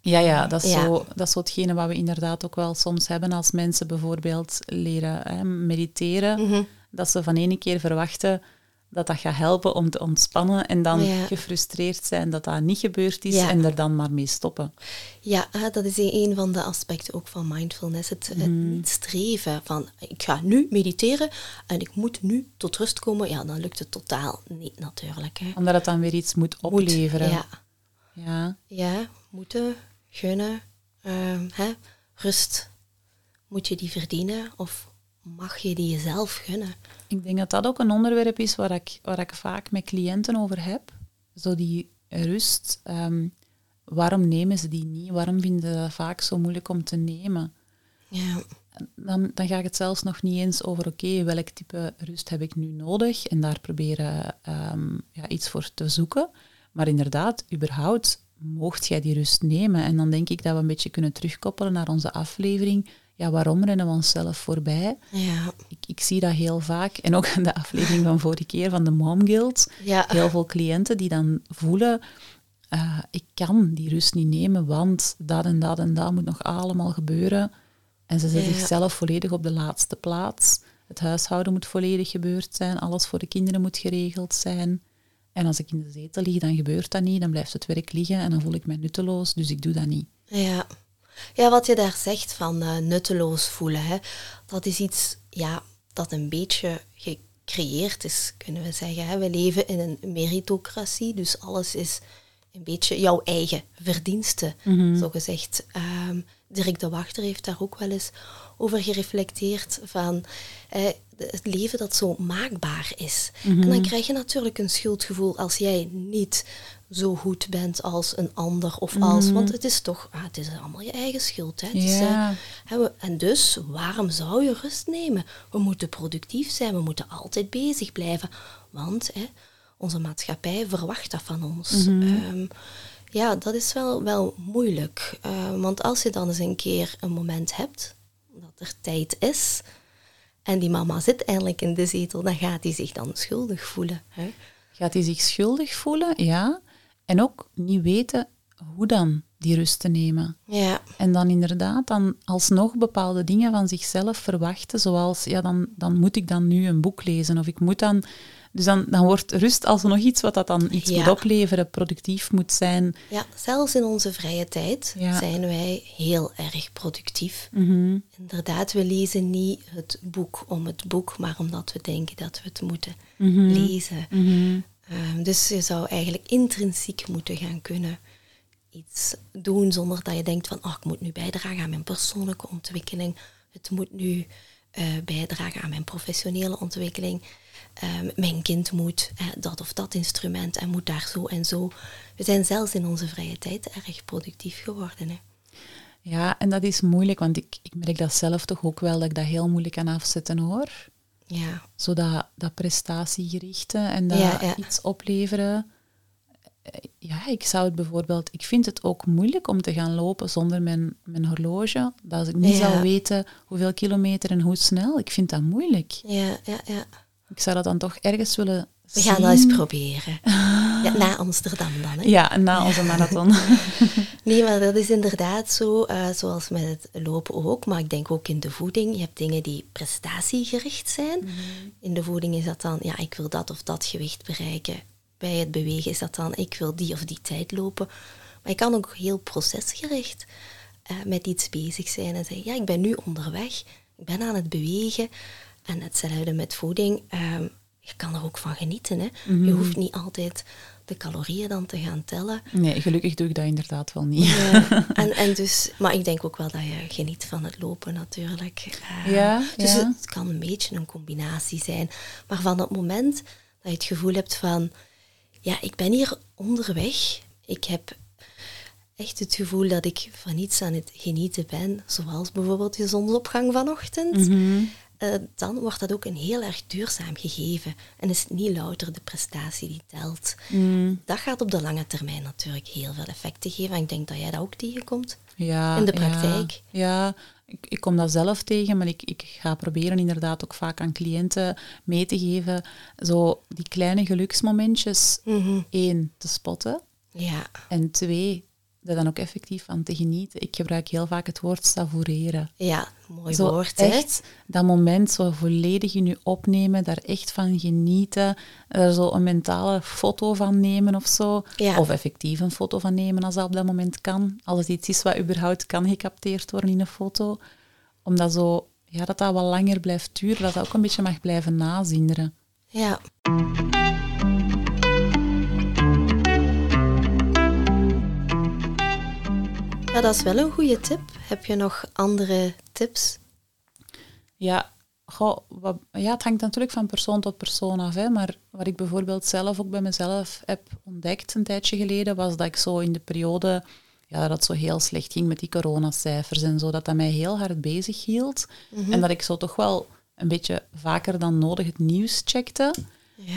Ja, 0.00 0.18
ja, 0.18 0.46
dat 0.46 0.64
is, 0.64 0.70
Ja. 0.72 0.82
Zo, 0.84 1.04
dat 1.14 1.26
is 1.26 1.32
zo 1.32 1.38
hetgene 1.38 1.74
wat 1.74 1.88
we 1.88 1.94
inderdaad 1.94 2.44
ook 2.44 2.54
wel 2.54 2.74
soms 2.74 3.08
hebben 3.08 3.32
als 3.32 3.50
mensen 3.50 3.86
bijvoorbeeld 3.86 4.58
leren 4.66 5.20
hè, 5.22 5.44
mediteren. 5.44 6.40
Mhm. 6.48 6.62
Dat 6.90 7.10
ze 7.10 7.22
van 7.22 7.36
ene 7.36 7.56
keer 7.56 7.80
verwachten 7.80 8.42
dat 8.90 9.06
dat 9.06 9.18
gaat 9.18 9.36
helpen 9.36 9.74
om 9.74 9.90
te 9.90 9.98
ontspannen 10.00 10.66
en 10.66 10.82
dan 10.82 11.04
Ja. 11.04 11.24
gefrustreerd 11.26 12.04
zijn 12.04 12.30
dat 12.30 12.44
dat 12.44 12.60
niet 12.60 12.78
gebeurd 12.78 13.24
is 13.24 13.34
Ja. 13.34 13.50
en 13.50 13.64
er 13.64 13.74
dan 13.74 13.96
maar 13.96 14.10
mee 14.12 14.26
stoppen. 14.26 14.74
Ja, 15.20 15.48
eh, 15.52 15.62
dat 15.72 15.84
is 15.84 15.96
een 15.98 16.32
van 16.34 16.52
de 16.52 16.62
aspecten 16.62 17.14
ook 17.14 17.28
van 17.28 17.48
mindfulness. 17.48 18.08
Het, 18.08 18.26
het 18.26 18.36
Mhm. 18.38 18.70
niet 18.70 18.88
streven 18.88 19.60
van 19.64 19.88
ik 19.98 20.22
ga 20.22 20.40
nu 20.42 20.66
mediteren 20.70 21.28
en 21.66 21.80
ik 21.80 21.94
moet 21.94 22.22
nu 22.22 22.50
tot 22.56 22.76
rust 22.76 22.98
komen. 22.98 23.28
Ja, 23.28 23.44
dan 23.44 23.60
lukt 23.60 23.78
het 23.78 23.90
totaal 23.90 24.42
niet 24.46 24.78
natuurlijk. 24.78 25.38
Hè. 25.38 25.52
Omdat 25.54 25.74
het 25.74 25.84
dan 25.84 26.00
weer 26.00 26.14
iets 26.14 26.34
moet 26.34 26.62
Moet, 26.62 26.72
opleveren. 26.72 27.30
Ja, 27.30 27.46
Ja. 28.12 28.56
ja, 28.66 29.08
moeten, 29.30 29.74
gunnen, 30.08 30.60
ehm, 31.02 31.48
hè, 31.52 31.72
rust. 32.14 32.70
Moet 33.48 33.68
je 33.68 33.76
die 33.76 33.90
verdienen 33.90 34.52
of 34.56 34.88
mag 35.36 35.56
je 35.56 35.74
die 35.74 35.90
jezelf 35.90 36.34
gunnen? 36.44 36.74
Ik 37.06 37.22
denk 37.22 37.38
dat 37.38 37.50
dat 37.50 37.66
ook 37.66 37.78
een 37.78 37.90
onderwerp 37.90 38.38
is 38.38 38.56
waar 38.56 38.70
ik, 38.70 38.98
waar 39.02 39.18
ik 39.18 39.34
vaak 39.34 39.70
met 39.70 39.84
cliënten 39.84 40.36
over 40.36 40.64
heb. 40.64 40.92
Zo 41.34 41.54
die 41.54 41.90
rust. 42.08 42.80
ehm, 42.84 43.28
waarom 43.84 44.28
nemen 44.28 44.58
ze 44.58 44.68
die 44.68 44.84
niet? 44.84 45.10
Waarom 45.10 45.40
vinden 45.40 45.72
ze 45.72 45.78
dat 45.78 45.92
vaak 45.92 46.20
zo 46.20 46.38
moeilijk 46.38 46.68
om 46.68 46.84
te 46.84 46.96
nemen? 46.96 47.52
Ja, 48.08 48.42
Dan, 48.96 49.30
dan 49.34 49.46
ga 49.48 49.58
ik 49.58 49.64
het 49.64 49.76
zelfs 49.76 50.02
nog 50.02 50.22
niet 50.22 50.38
eens 50.38 50.64
over, 50.64 50.86
oké, 50.86 51.22
welk 51.24 51.48
type 51.48 51.94
rust 51.96 52.28
heb 52.28 52.42
ik 52.42 52.54
nu 52.54 52.66
nodig? 52.66 53.26
En 53.26 53.40
daar 53.40 53.60
proberen 53.60 54.36
ehm, 54.42 54.98
ja, 55.12 55.28
iets 55.28 55.48
voor 55.48 55.70
te 55.74 55.88
zoeken. 55.88 56.30
Maar 56.72 56.88
inderdaad, 56.88 57.44
überhaupt, 57.52 58.24
moogt 58.38 58.86
jij 58.86 59.00
die 59.00 59.14
rust 59.14 59.42
nemen? 59.42 59.84
En 59.84 59.96
dan 59.96 60.10
denk 60.10 60.28
ik 60.28 60.42
dat 60.42 60.52
we 60.52 60.58
een 60.58 60.66
beetje 60.66 60.90
kunnen 60.90 61.12
terugkoppelen 61.12 61.72
naar 61.72 61.88
onze 61.88 62.12
aflevering. 62.12 62.88
Ja, 63.18 63.30
waarom 63.30 63.64
rennen 63.64 63.86
we 63.86 63.92
onszelf 63.92 64.36
voorbij? 64.38 64.98
ja, 65.10 65.52
Ik, 65.68 65.78
ik 65.86 66.00
zie 66.00 66.20
dat 66.20 66.32
heel 66.32 66.60
vaak. 66.60 66.96
En 66.96 67.14
ook 67.14 67.26
in 67.26 67.42
de 67.42 67.54
aflevering 67.54 68.04
van 68.04 68.20
vorige 68.20 68.44
keer 68.44 68.70
van 68.70 68.84
de 68.84 68.90
Mom 68.90 69.26
Guild. 69.26 69.66
ja. 69.84 70.04
Heel 70.08 70.30
veel 70.30 70.46
cliënten 70.46 70.96
die 70.96 71.08
dan 71.08 71.40
voelen, 71.48 72.00
eh, 72.68 72.98
ik 73.10 73.24
kan 73.34 73.70
die 73.74 73.88
rust 73.88 74.14
niet 74.14 74.26
nemen, 74.26 74.66
want 74.66 75.14
dat 75.18 75.44
en 75.44 75.58
dat 75.58 75.78
en 75.78 75.94
dat 75.94 76.12
moet 76.12 76.24
nog 76.24 76.42
allemaal 76.42 76.90
gebeuren. 76.90 77.50
En 78.06 78.20
ze 78.20 78.28
zetten 78.28 78.52
Ja. 78.52 78.58
zichzelf 78.58 78.92
volledig 78.92 79.32
op 79.32 79.42
de 79.42 79.52
laatste 79.52 79.96
plaats. 79.96 80.60
Het 80.88 81.00
huishouden 81.00 81.52
moet 81.52 81.66
volledig 81.66 82.10
gebeurd 82.10 82.54
zijn, 82.56 82.78
alles 82.78 83.06
voor 83.06 83.18
de 83.18 83.26
kinderen 83.26 83.60
moet 83.60 83.78
geregeld 83.78 84.34
zijn. 84.34 84.82
En 85.32 85.46
als 85.46 85.58
ik 85.60 85.70
in 85.72 85.82
de 85.82 85.90
zetel 85.90 86.22
lig, 86.22 86.38
dan 86.38 86.54
gebeurt 86.56 86.90
dat 86.90 87.02
niet, 87.02 87.20
dan 87.20 87.30
blijft 87.30 87.52
het 87.52 87.66
werk 87.66 87.92
liggen 87.92 88.16
en 88.18 88.30
dan 88.30 88.40
voel 88.40 88.54
ik 88.54 88.66
mij 88.66 88.76
nutteloos, 88.76 89.34
dus 89.34 89.50
ik 89.50 89.62
doe 89.62 89.72
dat 89.72 89.86
niet. 89.86 90.06
Ja. 90.24 90.66
Ja, 91.34 91.50
wat 91.50 91.66
je 91.66 91.74
daar 91.74 91.96
zegt 91.96 92.32
van 92.32 92.62
eh, 92.62 92.76
nutteloos 92.76 93.48
voelen, 93.48 93.84
hè, 93.84 93.96
dat 94.46 94.66
is 94.66 94.78
iets 94.78 95.16
ja, 95.30 95.62
dat 95.92 96.12
een 96.12 96.28
beetje 96.28 96.80
gecreëerd 96.94 98.04
is, 98.04 98.34
kunnen 98.36 98.62
we 98.62 98.72
zeggen. 98.72 99.06
Hè. 99.06 99.18
We 99.18 99.30
leven 99.30 99.68
in 99.68 99.78
een 99.78 100.12
meritocratie, 100.12 101.14
dus 101.14 101.40
alles 101.40 101.74
is 101.74 102.00
een 102.52 102.64
beetje 102.64 103.00
jouw 103.00 103.20
eigen 103.24 103.62
verdienste, 103.82 104.54
zo 104.98 105.08
gezegd. 105.08 105.66
Ehm, 105.72 106.20
Dirk 106.48 106.80
de 106.80 106.88
Wachter 106.88 107.22
heeft 107.22 107.44
daar 107.44 107.56
ook 107.60 107.78
wel 107.78 107.90
eens 107.90 108.10
over 108.56 108.82
gereflecteerd 108.82 109.80
van 109.84 110.24
eh, 110.68 110.86
het 111.16 111.46
leven 111.46 111.78
dat 111.78 111.96
zo 111.96 112.14
maakbaar 112.18 112.92
is. 112.96 113.30
En 113.42 113.68
dan 113.68 113.82
krijg 113.82 114.06
je 114.06 114.12
natuurlijk 114.12 114.58
een 114.58 114.70
schuldgevoel 114.70 115.38
als 115.38 115.56
jij 115.56 115.88
niet 115.92 116.44
zo 116.90 117.14
goed 117.14 117.48
bent 117.48 117.82
als 117.82 118.16
een 118.16 118.30
ander 118.34 118.76
of 118.78 118.96
als, 119.00 119.30
want 119.30 119.52
het 119.52 119.64
is 119.64 119.80
toch, 119.80 120.08
ah, 120.12 120.22
het 120.22 120.36
is 120.36 120.48
allemaal 120.60 120.80
je 120.80 120.92
eigen 120.92 121.20
schuld. 121.20 121.60
Hè? 121.60 121.68
Eh, 121.68 122.86
en 122.98 123.18
dus, 123.18 123.58
waarom 123.66 124.10
zou 124.10 124.44
je 124.44 124.56
rust 124.62 124.86
nemen? 124.86 125.24
We 125.50 125.58
moeten 125.58 125.88
productief 125.88 126.50
zijn, 126.50 126.74
we 126.74 126.80
moeten 126.80 127.08
altijd 127.08 127.50
bezig 127.50 127.92
blijven, 127.92 128.30
want 128.70 129.10
hè, 129.14 129.26
onze 129.76 129.98
maatschappij 129.98 130.66
verwacht 130.68 131.10
dat 131.10 131.22
van 131.22 131.42
ons. 131.42 131.86
Ehm, 131.86 132.46
ja, 133.10 133.36
dat 133.36 133.54
is 133.54 133.72
wel, 133.72 134.02
wel 134.02 134.34
moeilijk. 134.36 135.18
Eh, 135.20 135.60
want 135.60 135.82
als 135.82 136.02
je 136.02 136.10
dan 136.10 136.28
eens 136.28 136.38
een 136.38 136.56
keer 136.56 136.96
een 137.00 137.12
moment 137.12 137.56
hebt 137.56 137.96
dat 138.28 138.52
er 138.68 138.72
tijd 138.80 139.16
is 139.18 139.60
en 140.42 140.58
die 140.58 140.70
mama 140.70 141.00
zit 141.00 141.24
eindelijk 141.24 141.60
in 141.60 141.74
de 141.74 141.86
zetel, 141.86 142.22
dan 142.22 142.36
gaat 142.36 142.62
hij 142.62 142.72
zich 142.72 142.92
dan 142.92 143.10
schuldig 143.12 143.64
voelen. 143.64 144.02
Hè? 144.08 144.32
Gaat 144.72 144.92
hij 144.92 145.02
zich 145.02 145.20
schuldig 145.20 145.74
voelen? 145.74 146.24
Ja. 146.24 146.60
En 147.08 147.22
ook 147.22 147.50
niet 147.54 147.82
weten 147.82 148.28
hoe 148.74 148.86
dan. 148.86 149.22
die 149.38 149.54
rust 149.54 149.78
te 149.78 149.88
nemen. 149.88 150.36
Ja. 150.44 150.80
En 150.96 151.12
dan 151.12 151.30
inderdaad 151.30 151.86
dan 151.86 152.14
alsnog 152.24 152.76
bepaalde 152.76 153.24
dingen 153.24 153.52
van 153.52 153.68
zichzelf 153.68 154.16
verwachten, 154.16 154.80
zoals, 154.80 155.24
ja, 155.24 155.40
dan, 155.40 155.66
dan 155.76 155.98
moet 155.98 156.16
ik 156.16 156.28
dan 156.28 156.46
nu 156.48 156.66
een 156.66 156.80
boek 156.80 157.04
lezen 157.04 157.38
of 157.38 157.46
ik 157.46 157.60
moet 157.60 157.78
dan... 157.78 158.02
Dus 158.52 158.64
dan, 158.64 158.84
dan 158.88 159.04
wordt 159.04 159.32
rust 159.32 159.66
alsnog 159.66 159.98
iets 159.98 160.20
wat 160.20 160.34
dat 160.34 160.46
dan 160.46 160.68
iets 160.70 160.90
Ja. 160.90 160.98
moet 160.98 161.08
opleveren, 161.08 161.70
productief 161.70 162.32
moet 162.32 162.52
zijn. 162.52 162.94
ja, 163.10 163.24
zelfs 163.36 163.74
in 163.74 163.84
onze 163.84 164.12
vrije 164.12 164.44
tijd 164.48 164.94
Ja. 164.98 165.18
zijn 165.18 165.40
wij 165.40 165.82
heel 165.96 166.32
erg 166.36 166.72
productief. 166.72 167.48
Mhm. 167.52 167.98
Inderdaad, 168.18 168.72
we 168.72 168.84
lezen 168.84 169.30
niet 169.30 169.60
het 169.64 169.98
boek 170.02 170.44
om 170.48 170.66
het 170.66 170.84
boek, 170.88 171.18
maar 171.18 171.36
omdat 171.38 171.72
we 171.72 171.78
denken 171.82 172.16
dat 172.16 172.40
we 172.42 172.48
het 172.48 172.60
moeten 172.62 172.94
Mhm. 173.16 173.40
lezen. 173.46 174.06
Mhm. 174.10 174.60
Ehm, 174.88 175.22
dus 175.22 175.48
je 175.48 175.60
zou 175.60 175.86
eigenlijk 175.88 176.28
intrinsiek 176.28 177.08
moeten 177.08 177.36
gaan 177.36 177.62
kunnen 177.62 177.98
iets 178.70 179.14
doen 179.32 179.72
zonder 179.72 180.02
dat 180.02 180.16
je 180.16 180.22
denkt 180.22 180.48
van, 180.48 180.58
oh, 180.62 180.74
ik 180.78 180.84
moet 180.84 181.00
nu 181.00 181.12
bijdragen 181.12 181.62
aan 181.62 181.70
mijn 181.70 181.84
persoonlijke 181.84 182.48
ontwikkeling. 182.48 183.16
Het 183.52 183.70
moet 183.70 183.92
nu 183.92 184.26
eh, 184.70 184.84
bijdragen 185.04 185.62
aan 185.62 185.70
mijn 185.70 185.84
professionele 185.84 186.58
ontwikkeling. 186.58 187.22
Ehm, 187.74 188.10
mijn 188.16 188.42
kind 188.42 188.72
moet 188.72 189.12
dat 189.38 189.60
of 189.60 189.72
dat 189.72 189.94
instrument 189.94 190.56
en 190.56 190.68
moet 190.68 190.86
daar 190.86 191.08
zo 191.12 191.26
en 191.26 191.44
zo. 191.44 191.70
We 192.16 192.24
zijn 192.24 192.44
zelfs 192.44 192.74
in 192.74 192.86
onze 192.86 193.08
vrije 193.08 193.38
tijd 193.38 193.68
erg 193.68 194.04
productief 194.04 194.62
geworden. 194.62 195.08
Hè? 195.08 195.18
Ja, 196.00 196.38
en 196.38 196.48
dat 196.48 196.62
is 196.62 196.80
moeilijk, 196.80 197.18
want 197.18 197.36
ik, 197.36 197.56
ik 197.62 197.74
merk 197.74 197.98
dat 197.98 198.14
zelf 198.14 198.44
toch 198.44 198.64
ook 198.64 198.80
wel, 198.80 198.98
dat 198.98 199.08
ik 199.08 199.14
dat 199.14 199.24
heel 199.24 199.48
moeilijk 199.48 199.74
kan 199.74 199.88
afzetten 199.88 200.38
hoor. 200.38 200.68
Ja, 201.28 201.62
Zo 201.76 201.94
dat, 201.94 202.26
dat 202.34 202.54
prestatiegerichte 202.54 203.78
en 203.78 204.08
dat 204.08 204.18
Ja, 204.18 204.38
ja. 204.40 204.56
iets 204.56 204.80
opleveren. 204.80 205.70
Ja, 206.98 207.26
ik 207.26 207.44
zou 207.44 207.64
het 207.64 207.74
bijvoorbeeld... 207.74 208.28
Ik 208.32 208.42
vind 208.42 208.66
het 208.66 208.82
ook 208.82 209.06
moeilijk 209.06 209.48
om 209.48 209.62
te 209.62 209.72
gaan 209.72 209.94
lopen 209.94 210.30
zonder 210.30 210.62
mijn, 210.62 210.96
mijn 211.04 211.26
horloge. 211.26 211.92
Dat 212.02 212.18
als 212.18 212.28
ik 212.28 212.36
niet 212.36 212.56
zou 212.56 212.82
weten 212.82 213.24
hoeveel 213.46 213.74
kilometer 213.74 214.30
en 214.30 214.40
hoe 214.40 214.56
snel, 214.56 214.98
ik 214.98 215.10
vind 215.10 215.30
dat 215.30 215.42
moeilijk. 215.42 215.92
ja, 216.04 216.36
ja, 216.44 216.60
ja. 216.64 216.84
Ik 217.28 217.40
zou 217.40 217.56
dat 217.56 217.64
dan 217.64 217.78
toch 217.78 217.96
ergens 217.96 218.36
willen 218.36 218.68
We 218.92 219.02
gaan 219.02 219.22
dat 219.22 219.30
eens 219.30 219.46
proberen. 219.46 220.20
Ja, 220.84 220.96
na 220.96 221.16
Amsterdam 221.16 221.72
dan. 221.82 221.90
Hè? 221.98 222.02
Ja, 222.02 222.36
na 222.36 222.66
onze 222.66 222.82
marathon. 222.82 223.28
Nee, 224.28 224.42
maar 224.42 224.60
dat 224.60 224.76
is 224.76 224.90
inderdaad 224.90 225.50
zo, 225.52 225.84
eh, 225.84 226.08
zoals 226.10 226.48
met 226.48 226.62
het 226.62 226.88
lopen 227.06 227.34
ook, 227.44 227.66
maar 227.66 227.78
ik 227.78 227.90
denk 227.90 228.10
ook 228.10 228.28
in 228.28 228.40
de 228.40 228.50
voeding. 228.50 228.94
Je 228.94 229.00
hebt 229.00 229.16
dingen 229.16 229.42
die 229.42 229.68
prestatiegericht 229.72 230.88
zijn. 230.88 231.28
In 231.80 231.94
de 231.94 232.02
voeding 232.02 232.34
is 232.34 232.44
dat 232.44 232.60
dan, 232.60 232.78
ja, 232.82 232.98
ik 232.98 233.14
wil 233.14 233.28
dat 233.28 233.50
of 233.50 233.62
dat 233.62 233.84
gewicht 233.84 234.26
bereiken. 234.26 234.82
Bij 235.18 235.34
het 235.34 235.50
bewegen 235.50 235.90
is 235.90 235.98
dat 235.98 236.14
dan, 236.14 236.34
ik 236.34 236.56
wil 236.58 236.76
die 236.76 236.92
of 236.92 237.04
die 237.04 237.20
tijd 237.22 237.52
lopen. 237.52 237.86
Maar 238.42 238.52
je 238.52 238.54
kan 238.54 238.74
ook 238.74 238.94
heel 238.96 239.18
procesgericht 239.18 240.26
eh, 240.82 240.96
met 241.04 241.26
iets 241.26 241.48
bezig 241.48 241.88
zijn 241.88 242.14
en 242.14 242.24
zeggen, 242.24 242.44
ja, 242.44 242.54
ik 242.54 242.64
ben 242.64 242.80
nu 242.80 242.96
onderweg, 243.04 243.60
ik 243.96 244.04
ben 244.04 244.22
aan 244.22 244.34
het 244.34 244.48
bewegen. 244.48 245.08
En 245.64 245.80
hetzelfde 245.80 246.32
met 246.32 246.54
voeding, 246.54 247.02
ehm, 247.08 247.48
je 247.88 247.94
kan 247.96 248.14
er 248.14 248.24
ook 248.24 248.38
van 248.38 248.54
genieten. 248.54 248.98
Hè? 249.00 249.08
Je 249.44 249.50
hoeft 249.50 249.76
niet 249.76 249.92
altijd 249.92 250.44
de 250.84 250.96
calorieën 250.96 251.48
dan 251.48 251.66
te 251.66 251.78
gaan 251.78 252.04
tellen. 252.04 252.42
Nee, 252.52 252.80
gelukkig 252.80 253.14
doe 253.14 253.28
ik 253.28 253.34
dat 253.34 253.44
inderdaad 253.44 253.92
wel 253.92 254.04
niet. 254.04 254.26
Ja, 254.26 254.68
en, 254.92 255.10
en 255.10 255.34
dus, 255.34 255.70
maar 255.78 255.94
ik 255.94 256.04
denk 256.04 256.24
ook 256.24 256.36
wel 256.36 256.50
dat 256.50 256.62
je 256.62 256.94
geniet 256.94 257.24
van 257.24 257.44
het 257.44 257.60
lopen 257.60 257.94
natuurlijk. 257.94 258.78
Eh, 258.80 259.12
Ja, 259.12 259.42
dus 259.56 259.72
ja. 259.72 259.92
het 259.96 260.06
kan 260.06 260.28
een 260.28 260.38
beetje 260.38 260.76
een 260.76 260.86
combinatie 260.86 261.62
zijn. 261.64 261.90
Maar 262.28 262.40
van 262.40 262.60
het 262.60 262.70
moment 262.70 263.14
dat 263.14 263.24
je 263.62 263.70
het 263.70 263.84
gevoel 263.84 264.12
hebt 264.14 264.36
van, 264.36 264.70
ja, 265.40 265.60
ik 265.60 265.74
ben 265.76 265.92
hier 265.92 266.18
onderweg. 266.34 267.20
Ik 267.46 267.64
heb 267.64 267.96
echt 268.96 269.18
het 269.18 269.34
gevoel 269.34 269.68
dat 269.68 269.84
ik 269.84 270.08
van 270.12 270.38
iets 270.38 270.62
aan 270.62 270.72
het 270.72 270.90
genieten 270.94 271.44
ben, 271.50 271.80
zoals 271.86 272.32
bijvoorbeeld 272.32 272.76
de 272.76 272.88
zonsopgang 272.88 273.52
vanochtend. 273.52 274.28
Mhm. 274.28 274.62
Eh, 274.98 275.14
dan 275.34 275.58
wordt 275.58 275.80
dat 275.80 275.92
ook 275.92 276.04
een 276.04 276.16
heel 276.16 276.42
erg 276.42 276.62
duurzaam 276.66 277.16
gegeven. 277.16 277.74
En 277.96 278.10
is 278.10 278.20
het 278.22 278.30
niet 278.30 278.56
louter 278.56 278.92
de 278.92 279.00
prestatie 279.04 279.68
die 279.68 279.82
telt. 279.86 280.34
Mm, 280.48 281.00
Dat 281.04 281.18
gaat 281.18 281.40
op 281.40 281.50
de 281.50 281.62
lange 281.62 281.86
termijn 281.86 282.22
natuurlijk 282.22 282.66
heel 282.66 282.92
veel 282.92 283.04
effecten 283.04 283.50
geven. 283.50 283.76
En 283.76 283.82
ik 283.82 283.88
denk 283.88 284.08
dat 284.08 284.18
jij 284.18 284.30
dat 284.30 284.40
ook 284.40 284.54
tegenkomt. 284.54 285.18
ja, 285.36 285.76
In 285.76 285.84
de 285.84 285.92
praktijk? 285.92 286.62
Ja, 286.70 287.14
ik, 287.46 287.66
ik 287.68 287.80
kom 287.80 287.96
dat 287.96 288.10
zelf 288.10 288.42
tegen, 288.42 288.76
maar 288.76 288.86
ik, 288.86 289.02
ik 289.02 289.22
ga 289.40 289.54
proberen 289.54 289.98
inderdaad 289.98 290.44
ook 290.44 290.54
vaak 290.54 290.80
aan 290.80 290.92
cliënten 290.92 291.56
mee 291.84 292.06
te 292.06 292.18
geven. 292.18 292.62
Zo 292.96 293.42
die 293.48 293.68
kleine 293.68 294.06
geluksmomentjes, 294.06 295.18
één, 295.70 296.12
te 296.18 296.28
spotten. 296.28 296.80
Ja, 297.12 297.46
En 297.68 297.90
twee, 297.90 298.44
er 298.88 298.94
dan 298.94 299.06
ook 299.06 299.18
effectief 299.18 299.64
van 299.64 299.82
te 299.82 299.94
genieten. 299.94 300.40
Ik 300.40 300.56
gebruik 300.56 300.88
heel 300.88 301.06
vaak 301.06 301.26
het 301.26 301.40
woord 301.40 301.64
savoureren. 301.66 302.50
ja 302.56 302.88
mooi 303.08 303.34
Zo 303.34 303.50
woord. 303.50 303.78
hè? 303.80 303.86
echt 303.86 304.22
dat 304.46 304.64
moment 304.64 305.10
zo 305.10 305.30
volledig 305.30 305.94
in 305.94 306.06
je 306.06 306.18
opnemen, 306.22 306.84
daar 306.84 306.96
echt 306.96 307.32
van 307.32 307.58
genieten, 307.58 308.36
er 308.68 308.92
zo 308.92 309.10
een 309.12 309.22
mentale 309.22 309.82
foto 309.82 310.34
van 310.34 310.60
nemen 310.60 310.94
of 310.94 311.06
zo. 311.06 311.42
Ja. 311.56 311.78
Of 311.78 311.90
effectief 311.90 312.40
een 312.40 312.50
foto 312.50 312.78
van 312.78 312.94
nemen 312.94 313.22
als 313.22 313.34
dat 313.34 313.44
op 313.44 313.52
dat 313.52 313.66
moment 313.66 314.00
kan. 314.00 314.40
Als 314.44 314.58
het 314.58 314.68
iets 314.68 314.88
is 314.88 315.02
wat 315.02 315.18
überhaupt 315.18 315.66
kan 315.66 315.88
gecapteerd 315.88 316.50
worden 316.50 316.70
in 316.70 316.80
een 316.80 316.86
foto. 316.86 317.38
Omdat 318.02 318.32
zo, 318.32 318.68
ja, 318.84 319.04
dat 319.04 319.18
dat 319.18 319.32
wat 319.34 319.44
langer 319.44 319.80
blijft 319.80 320.10
duren, 320.20 320.42
dat 320.42 320.54
dat 320.54 320.66
ook 320.66 320.74
een 320.74 320.80
beetje 320.80 321.02
mag 321.02 321.20
blijven 321.20 321.56
nazinderen. 321.56 322.34
Ja. 322.66 323.00
Ja, 329.92 330.00
dat 330.00 330.14
is 330.14 330.22
wel 330.22 330.38
een 330.38 330.50
goede 330.50 330.80
tip. 330.80 331.00
Heb 331.18 331.44
je 331.44 331.54
nog 331.54 331.84
andere 331.92 332.54
tips? 332.72 333.18
Ja, 334.36 334.72
goh, 335.04 335.38
wat, 335.48 335.76
ja, 335.92 336.10
het 336.10 336.22
hangt 336.22 336.40
natuurlijk 336.40 336.72
van 336.72 336.86
persoon 336.86 337.20
tot 337.20 337.36
persoon 337.36 337.80
af. 337.80 337.94
Hè, 337.94 338.08
maar 338.08 338.36
wat 338.50 338.66
ik 338.66 338.76
bijvoorbeeld 338.76 339.24
zelf 339.24 339.60
ook 339.60 339.70
bij 339.70 339.80
mezelf 339.80 340.42
heb 340.44 340.60
ontdekt 340.84 341.34
een 341.34 341.44
tijdje 341.44 341.76
geleden, 341.76 342.16
was 342.16 342.36
dat 342.36 342.46
ik 342.46 342.56
zo 342.56 342.78
in 342.78 342.92
de 342.92 343.00
periode 343.00 343.64
ja, 344.06 344.20
dat 344.20 344.30
het 344.30 344.44
zo 344.44 344.52
heel 344.52 344.80
slecht 344.80 345.12
ging 345.12 345.26
met 345.26 345.38
die 345.38 345.48
coronacijfers 345.48 346.42
en 346.42 346.58
zo, 346.58 346.70
dat 346.70 346.84
dat 346.84 346.94
mij 346.94 347.10
heel 347.10 347.38
hard 347.38 347.60
bezig 347.60 348.04
hield. 348.04 348.46
En 348.90 349.00
dat 349.00 349.10
ik 349.10 349.22
zo 349.22 349.36
toch 349.36 349.56
wel 349.56 349.86
een 350.14 350.28
beetje 350.28 350.62
vaker 350.74 351.18
dan 351.18 351.38
nodig 351.38 351.66
het 351.66 351.78
nieuws 351.78 352.22
checkte. 352.24 352.74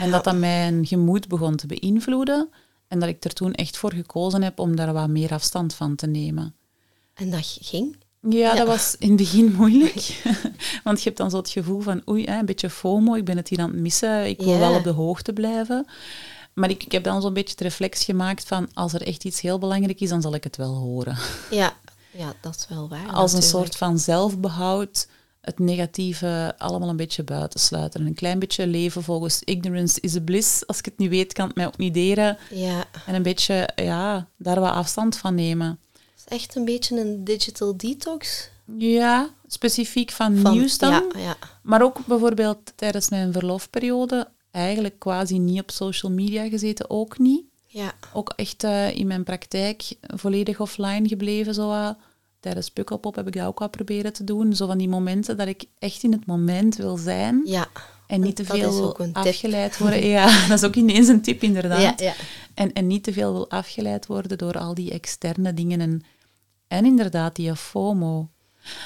En 0.00 0.10
dat 0.10 0.24
dat 0.24 0.36
mijn 0.36 0.86
gemoed 0.86 1.28
begon 1.28 1.56
te 1.56 1.66
beïnvloeden. 1.66 2.48
En 2.92 2.98
dat 2.98 3.08
ik 3.08 3.24
er 3.24 3.32
toen 3.32 3.52
echt 3.54 3.76
voor 3.76 3.92
gekozen 3.92 4.42
heb 4.42 4.58
om 4.58 4.76
daar 4.76 4.92
wat 4.92 5.08
meer 5.08 5.32
afstand 5.32 5.74
van 5.74 5.94
te 5.96 6.06
nemen. 6.06 6.54
En 7.14 7.30
dat 7.30 7.58
ging? 7.60 7.96
Ja, 8.28 8.54
dat 8.54 8.66
was 8.66 8.96
in 8.98 9.08
het 9.08 9.16
begin 9.16 9.52
moeilijk. 9.52 10.22
Want 10.84 10.98
je 10.98 11.04
hebt 11.04 11.16
dan 11.16 11.30
zo 11.30 11.36
het 11.36 11.50
gevoel 11.50 11.80
van, 11.80 12.02
oei, 12.08 12.26
een 12.28 12.44
beetje 12.46 12.70
FOMO, 12.70 13.14
ik 13.14 13.24
ben 13.24 13.36
het 13.36 13.48
hier 13.48 13.60
aan 13.60 13.70
het 13.70 13.80
missen, 13.80 14.26
ik 14.26 14.38
wil 14.38 14.52
Ja. 14.52 14.58
wel 14.58 14.74
op 14.74 14.84
de 14.84 14.90
hoogte 14.90 15.32
blijven. 15.32 15.86
Maar 16.54 16.70
ik, 16.70 16.84
ik 16.84 16.92
heb 16.92 17.04
dan 17.04 17.22
zo'n 17.22 17.32
beetje 17.32 17.50
het 17.52 17.60
reflex 17.60 18.04
gemaakt 18.04 18.44
van, 18.44 18.68
als 18.74 18.92
er 18.92 19.02
echt 19.06 19.24
iets 19.24 19.40
heel 19.40 19.58
belangrijk 19.58 20.00
is, 20.00 20.08
dan 20.08 20.22
zal 20.22 20.34
ik 20.34 20.44
het 20.44 20.56
wel 20.56 20.74
horen. 20.74 21.16
Ja, 21.50 21.76
ja 22.10 22.32
dat 22.40 22.56
is 22.56 22.66
wel 22.68 22.88
waar. 22.88 23.12
Als 23.12 23.32
een 23.32 23.42
soort 23.42 23.76
van 23.76 23.98
zelfbehoud, 23.98 25.08
het 25.42 25.58
negatieve 25.58 26.54
allemaal 26.58 26.88
een 26.88 26.96
beetje 26.96 27.22
buitensluiten. 27.24 28.00
En 28.00 28.06
een 28.06 28.14
klein 28.14 28.38
beetje 28.38 28.66
leven 28.66 29.02
volgens 29.02 29.42
ignorance 29.44 30.00
is 30.00 30.16
a 30.16 30.20
bliss. 30.20 30.66
Als 30.66 30.78
ik 30.78 30.84
het 30.84 30.98
niet 30.98 31.10
weet, 31.10 31.32
kan 31.32 31.46
het 31.46 31.56
mij 31.56 31.66
ook 31.66 31.76
niet 31.78 31.94
deren. 31.94 32.38
Ja, 32.50 32.84
En 33.06 33.14
een 33.14 33.22
beetje, 33.22 33.68
ja, 33.76 34.26
daar 34.36 34.60
wat 34.60 34.72
afstand 34.72 35.16
van 35.16 35.34
nemen. 35.34 35.78
het 35.92 36.24
is 36.26 36.36
echt 36.38 36.56
een 36.56 36.64
beetje 36.64 37.00
een 37.00 37.24
digital 37.24 37.76
detox. 37.76 38.50
Ja, 38.78 39.28
specifiek 39.46 40.10
van, 40.10 40.36
Van, 40.36 40.52
nieuws 40.52 40.78
dan. 40.78 40.90
Ja, 40.90 41.18
ja. 41.18 41.36
Maar 41.62 41.82
ook 41.82 42.06
bijvoorbeeld 42.06 42.72
tijdens 42.76 43.08
mijn 43.10 43.32
verlofperiode 43.32 44.28
eigenlijk 44.50 44.98
quasi 44.98 45.38
niet 45.38 45.60
op 45.60 45.70
social 45.70 46.12
media 46.12 46.48
gezeten, 46.48 46.90
ook 46.90 47.18
niet. 47.18 47.44
ja. 47.66 47.92
Ook 48.12 48.32
echt 48.36 48.64
eh, 48.64 48.96
in 48.96 49.06
mijn 49.06 49.24
praktijk 49.24 49.82
volledig 50.00 50.60
offline 50.60 51.08
gebleven. 51.08 51.54
Zo. 51.54 51.94
Tijdens 52.42 52.70
Pukkelpop 52.70 53.14
heb 53.14 53.26
ik 53.26 53.34
dat 53.34 53.46
ook 53.46 53.58
wel 53.58 53.68
proberen 53.68 54.12
te 54.12 54.24
doen. 54.24 54.54
Zo 54.56 54.66
van 54.66 54.78
die 54.78 54.88
momenten 54.88 55.36
dat 55.36 55.46
ik 55.46 55.64
echt 55.78 56.02
in 56.02 56.12
het 56.12 56.26
moment 56.26 56.76
wil 56.76 56.96
zijn 56.96 57.42
ja. 57.44 57.66
en 58.06 58.20
niet 58.20 58.36
te 58.36 58.44
veel 58.44 58.96
afgeleid 59.12 59.78
worden. 59.78 60.06
Ja, 60.16 60.46
dat 60.48 60.58
is 60.58 60.64
ook 60.64 60.74
ineens 60.74 61.08
een 61.08 61.22
tip 61.22 61.42
inderdaad. 61.42 62.00
Ja, 62.00 62.06
ja. 62.06 62.14
En, 62.54 62.72
en 62.72 62.86
niet 62.86 63.04
te 63.04 63.12
veel 63.12 63.32
wil 63.32 63.50
afgeleid 63.50 64.06
worden 64.06 64.38
door 64.38 64.58
al 64.58 64.74
die 64.74 64.90
externe 64.90 65.54
dingen. 65.54 65.80
En, 65.80 66.02
en 66.68 66.84
inderdaad, 66.84 67.36
die 67.36 67.56
FOMO. 67.56 68.28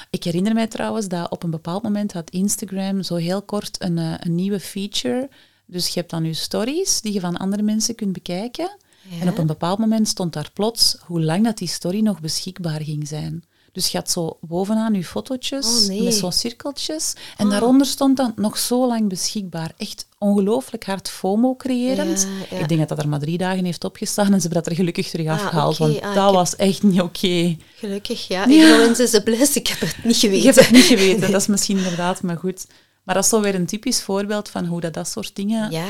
Ik 0.09 0.23
herinner 0.23 0.53
mij 0.53 0.67
trouwens 0.67 1.07
dat 1.07 1.31
op 1.31 1.43
een 1.43 1.51
bepaald 1.51 1.83
moment 1.83 2.13
had 2.13 2.29
Instagram 2.29 3.03
zo 3.03 3.15
heel 3.15 3.41
kort 3.41 3.81
een, 3.81 3.97
eh, 3.97 4.13
een 4.17 4.35
nieuwe 4.35 4.59
feature. 4.59 5.29
Dus 5.65 5.87
je 5.87 5.99
hebt 5.99 6.11
dan 6.11 6.23
je 6.23 6.33
stories 6.33 7.01
die 7.01 7.13
je 7.13 7.19
van 7.19 7.37
andere 7.37 7.61
mensen 7.61 7.95
kunt 7.95 8.13
bekijken. 8.13 8.77
Ja. 9.09 9.21
En 9.21 9.29
op 9.29 9.37
een 9.37 9.47
bepaald 9.47 9.79
moment 9.79 10.07
stond 10.07 10.33
daar 10.33 10.49
plots 10.53 10.97
hoe 11.05 11.21
lang 11.21 11.43
dat 11.43 11.57
die 11.57 11.67
story 11.67 11.99
nog 12.01 12.19
beschikbaar 12.21 12.81
ging 12.81 13.07
zijn. 13.07 13.43
Dus 13.71 13.87
je 13.87 13.97
had 13.97 14.11
zo 14.11 14.37
bovenaan 14.41 14.93
je 14.93 15.03
fotootjes 15.03 15.81
Oh, 15.81 15.87
nee. 15.87 16.03
met 16.03 16.13
zo'n 16.13 16.31
cirkeltjes. 16.31 17.13
En 17.37 17.45
Ah. 17.45 17.51
daaronder 17.51 17.87
stond 17.87 18.17
dan 18.17 18.33
nog 18.35 18.57
zo 18.57 18.87
lang 18.87 19.09
beschikbaar. 19.09 19.71
Echt 19.77 20.07
ongelooflijk 20.17 20.85
hard 20.85 21.09
FOMO 21.09 21.55
creërend. 21.55 22.27
Ja, 22.49 22.55
ja. 22.57 22.61
Ik 22.63 22.67
denk 22.67 22.79
dat 22.79 22.89
dat 22.89 22.99
er 22.99 23.09
maar 23.09 23.19
drie 23.19 23.37
dagen 23.37 23.65
heeft 23.65 23.83
opgestaan 23.83 24.25
en 24.25 24.33
ze 24.33 24.39
hebben 24.47 24.53
dat 24.63 24.67
er 24.67 24.75
gelukkig 24.75 25.09
terug 25.09 25.27
Ah, 25.27 25.33
afgehaald. 25.33 25.73
oké. 25.79 25.79
Want 25.91 26.01
Ah, 26.01 26.09
ik 26.09 26.15
dat 26.15 26.25
heb- 26.25 26.33
was 26.33 26.55
echt 26.55 26.83
niet 26.83 27.01
oké. 27.01 27.57
Gelukkig, 27.75 28.27
ja. 28.27 28.47
Ignorance 28.47 29.03
is 29.03 29.13
a 29.13 29.19
bliss. 29.19 29.55
Ik 29.55 29.67
heb 29.67 29.79
het 29.79 30.03
niet 30.03 30.15
Ik 30.23 30.29
geweten. 30.29 30.45
heb 30.45 30.55
het 30.55 30.71
niet 30.71 30.83
geweten, 30.83 31.31
dat 31.31 31.41
is 31.41 31.47
misschien 31.47 31.77
inderdaad, 31.77 32.21
maar 32.21 32.37
goed. 32.37 32.65
Maar 33.03 33.15
dat 33.15 33.23
is 33.23 33.29
zo 33.29 33.41
weer 33.41 33.55
een 33.55 33.65
typisch 33.65 34.01
voorbeeld 34.01 34.49
van 34.49 34.65
hoe 34.65 34.81
dat, 34.81 34.93
dat 34.93 35.07
soort 35.07 35.35
dingen 35.35 35.71
Ja, 35.71 35.85